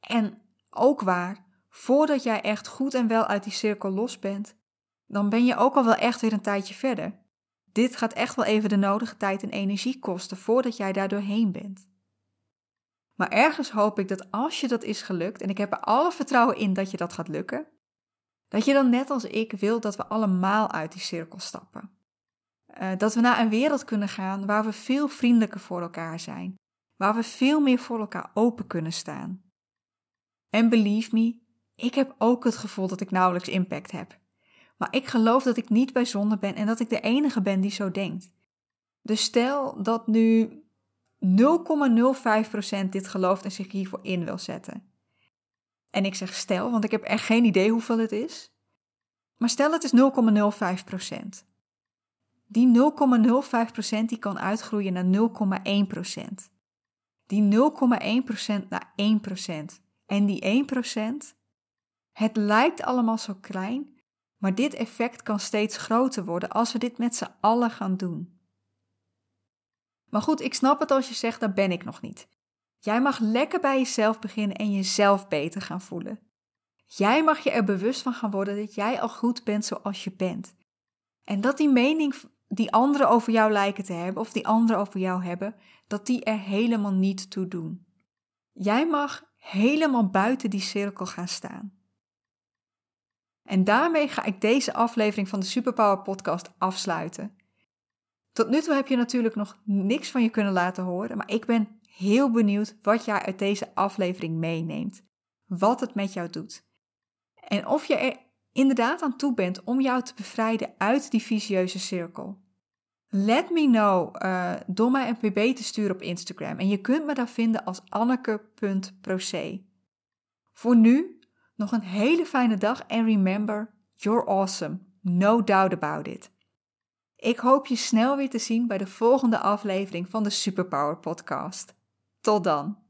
En 0.00 0.42
ook 0.70 1.00
waar, 1.00 1.43
voordat 1.76 2.22
jij 2.22 2.40
echt 2.40 2.66
goed 2.66 2.94
en 2.94 3.06
wel 3.06 3.26
uit 3.26 3.44
die 3.44 3.52
cirkel 3.52 3.90
los 3.90 4.18
bent, 4.18 4.56
dan 5.06 5.28
ben 5.28 5.44
je 5.44 5.56
ook 5.56 5.74
al 5.74 5.84
wel 5.84 5.94
echt 5.94 6.20
weer 6.20 6.32
een 6.32 6.40
tijdje 6.40 6.74
verder. 6.74 7.18
Dit 7.72 7.96
gaat 7.96 8.12
echt 8.12 8.34
wel 8.36 8.44
even 8.44 8.68
de 8.68 8.76
nodige 8.76 9.16
tijd 9.16 9.42
en 9.42 9.50
energie 9.50 9.98
kosten 9.98 10.36
voordat 10.36 10.76
jij 10.76 10.92
daar 10.92 11.08
doorheen 11.08 11.52
bent. 11.52 11.88
Maar 13.14 13.28
ergens 13.28 13.70
hoop 13.70 13.98
ik 13.98 14.08
dat 14.08 14.30
als 14.30 14.60
je 14.60 14.68
dat 14.68 14.82
is 14.82 15.02
gelukt, 15.02 15.42
en 15.42 15.48
ik 15.48 15.58
heb 15.58 15.72
er 15.72 15.80
alle 15.80 16.12
vertrouwen 16.12 16.56
in 16.56 16.72
dat 16.72 16.90
je 16.90 16.96
dat 16.96 17.12
gaat 17.12 17.28
lukken, 17.28 17.66
dat 18.48 18.64
je 18.64 18.72
dan 18.72 18.90
net 18.90 19.10
als 19.10 19.24
ik 19.24 19.52
wilt 19.52 19.82
dat 19.82 19.96
we 19.96 20.06
allemaal 20.06 20.72
uit 20.72 20.92
die 20.92 21.00
cirkel 21.00 21.38
stappen. 21.38 21.90
Uh, 22.80 22.96
dat 22.96 23.14
we 23.14 23.20
naar 23.20 23.40
een 23.40 23.48
wereld 23.48 23.84
kunnen 23.84 24.08
gaan 24.08 24.46
waar 24.46 24.64
we 24.64 24.72
veel 24.72 25.08
vriendelijker 25.08 25.60
voor 25.60 25.80
elkaar 25.80 26.20
zijn, 26.20 26.54
waar 26.96 27.14
we 27.14 27.22
veel 27.22 27.60
meer 27.60 27.78
voor 27.78 28.00
elkaar 28.00 28.30
open 28.34 28.66
kunnen 28.66 28.92
staan. 28.92 29.42
En 30.48 30.68
believe 30.68 31.14
me, 31.14 31.42
ik 31.74 31.94
heb 31.94 32.14
ook 32.18 32.44
het 32.44 32.56
gevoel 32.56 32.88
dat 32.88 33.00
ik 33.00 33.10
nauwelijks 33.10 33.48
impact 33.48 33.90
heb. 33.90 34.18
Maar 34.76 34.88
ik 34.90 35.06
geloof 35.06 35.42
dat 35.42 35.56
ik 35.56 35.68
niet 35.68 35.92
bijzonder 35.92 36.38
ben 36.38 36.54
en 36.54 36.66
dat 36.66 36.80
ik 36.80 36.88
de 36.90 37.00
enige 37.00 37.42
ben 37.42 37.60
die 37.60 37.70
zo 37.70 37.90
denkt. 37.90 38.32
Dus 39.02 39.22
stel 39.22 39.82
dat 39.82 40.06
nu 40.06 40.48
0,05% 41.24 42.88
dit 42.90 43.08
gelooft 43.08 43.44
en 43.44 43.52
zich 43.52 43.72
hiervoor 43.72 44.00
in 44.02 44.24
wil 44.24 44.38
zetten. 44.38 44.92
En 45.90 46.04
ik 46.04 46.14
zeg 46.14 46.34
stel, 46.34 46.70
want 46.70 46.84
ik 46.84 46.90
heb 46.90 47.02
echt 47.02 47.24
geen 47.24 47.44
idee 47.44 47.70
hoeveel 47.70 47.98
het 47.98 48.12
is. 48.12 48.52
Maar 49.36 49.48
stel 49.48 49.72
het 49.72 49.84
is 49.84 49.92
0,05%. 49.92 51.52
Die 52.46 52.92
0,05% 53.98 54.04
die 54.06 54.18
kan 54.18 54.38
uitgroeien 54.38 54.92
naar 54.92 55.30
0,1%. 56.14 56.52
Die 57.26 57.42
0,1% 57.42 58.68
naar 58.68 58.92
1%. 58.96 59.82
En 60.06 60.26
die 60.26 60.66
1%, 60.66 61.34
het 62.14 62.36
lijkt 62.36 62.82
allemaal 62.82 63.18
zo 63.18 63.34
klein, 63.40 64.00
maar 64.36 64.54
dit 64.54 64.74
effect 64.74 65.22
kan 65.22 65.40
steeds 65.40 65.76
groter 65.76 66.24
worden 66.24 66.48
als 66.48 66.72
we 66.72 66.78
dit 66.78 66.98
met 66.98 67.16
z'n 67.16 67.34
allen 67.40 67.70
gaan 67.70 67.96
doen. 67.96 68.40
Maar 70.10 70.22
goed, 70.22 70.40
ik 70.40 70.54
snap 70.54 70.80
het 70.80 70.90
als 70.90 71.08
je 71.08 71.14
zegt, 71.14 71.40
dat 71.40 71.54
ben 71.54 71.72
ik 71.72 71.84
nog 71.84 72.00
niet. 72.00 72.28
Jij 72.78 73.00
mag 73.00 73.18
lekker 73.18 73.60
bij 73.60 73.78
jezelf 73.78 74.18
beginnen 74.18 74.56
en 74.56 74.72
jezelf 74.72 75.28
beter 75.28 75.62
gaan 75.62 75.80
voelen. 75.80 76.18
Jij 76.86 77.24
mag 77.24 77.38
je 77.38 77.50
er 77.50 77.64
bewust 77.64 78.02
van 78.02 78.12
gaan 78.12 78.30
worden 78.30 78.56
dat 78.56 78.74
jij 78.74 79.00
al 79.00 79.08
goed 79.08 79.44
bent 79.44 79.64
zoals 79.64 80.04
je 80.04 80.12
bent. 80.12 80.54
En 81.24 81.40
dat 81.40 81.56
die 81.56 81.68
mening 81.68 82.14
die 82.48 82.72
anderen 82.72 83.08
over 83.08 83.32
jou 83.32 83.52
lijken 83.52 83.84
te 83.84 83.92
hebben, 83.92 84.22
of 84.22 84.32
die 84.32 84.46
anderen 84.46 84.78
over 84.80 85.00
jou 85.00 85.24
hebben, 85.24 85.54
dat 85.86 86.06
die 86.06 86.24
er 86.24 86.38
helemaal 86.38 86.92
niet 86.92 87.30
toe 87.30 87.48
doen. 87.48 87.86
Jij 88.52 88.86
mag 88.86 89.24
helemaal 89.36 90.10
buiten 90.10 90.50
die 90.50 90.60
cirkel 90.60 91.06
gaan 91.06 91.28
staan. 91.28 91.73
En 93.44 93.64
daarmee 93.64 94.08
ga 94.08 94.24
ik 94.24 94.40
deze 94.40 94.74
aflevering 94.74 95.28
van 95.28 95.40
de 95.40 95.46
Superpower 95.46 96.02
Podcast 96.02 96.50
afsluiten. 96.58 97.36
Tot 98.32 98.48
nu 98.48 98.60
toe 98.60 98.74
heb 98.74 98.86
je 98.86 98.96
natuurlijk 98.96 99.34
nog 99.34 99.58
niks 99.64 100.10
van 100.10 100.22
je 100.22 100.28
kunnen 100.28 100.52
laten 100.52 100.84
horen, 100.84 101.16
maar 101.16 101.30
ik 101.30 101.46
ben 101.46 101.68
heel 101.96 102.30
benieuwd 102.30 102.76
wat 102.82 103.04
jij 103.04 103.22
uit 103.22 103.38
deze 103.38 103.74
aflevering 103.74 104.36
meeneemt. 104.36 105.02
Wat 105.46 105.80
het 105.80 105.94
met 105.94 106.12
jou 106.12 106.30
doet. 106.30 106.66
En 107.34 107.66
of 107.66 107.84
je 107.84 107.96
er 107.96 108.16
inderdaad 108.52 109.02
aan 109.02 109.16
toe 109.16 109.34
bent 109.34 109.64
om 109.64 109.80
jou 109.80 110.02
te 110.02 110.14
bevrijden 110.14 110.74
uit 110.78 111.10
die 111.10 111.22
vicieuze 111.22 111.78
cirkel. 111.78 112.42
Let 113.08 113.50
me 113.50 113.66
know 113.66 114.16
uh, 114.22 114.52
door 114.66 114.90
mij 114.90 115.08
een 115.08 115.16
pb 115.16 115.56
te 115.56 115.64
sturen 115.64 115.94
op 115.94 116.02
Instagram. 116.02 116.58
En 116.58 116.68
je 116.68 116.80
kunt 116.80 117.06
me 117.06 117.14
daar 117.14 117.28
vinden 117.28 117.64
als 117.64 117.80
anneke.proce. 117.88 119.64
Voor 120.52 120.76
nu 120.76 121.13
nog 121.56 121.72
een 121.72 121.82
hele 121.82 122.26
fijne 122.26 122.56
dag 122.56 122.84
en 122.86 123.04
remember, 123.04 123.74
you're 123.94 124.26
awesome. 124.26 124.78
No 125.00 125.44
doubt 125.44 125.72
about 125.72 126.06
it. 126.06 126.30
Ik 127.16 127.38
hoop 127.38 127.66
je 127.66 127.76
snel 127.76 128.16
weer 128.16 128.30
te 128.30 128.38
zien 128.38 128.66
bij 128.66 128.78
de 128.78 128.86
volgende 128.86 129.38
aflevering 129.38 130.08
van 130.08 130.22
de 130.22 130.30
Superpower 130.30 130.96
Podcast. 130.96 131.74
Tot 132.20 132.44
dan. 132.44 132.83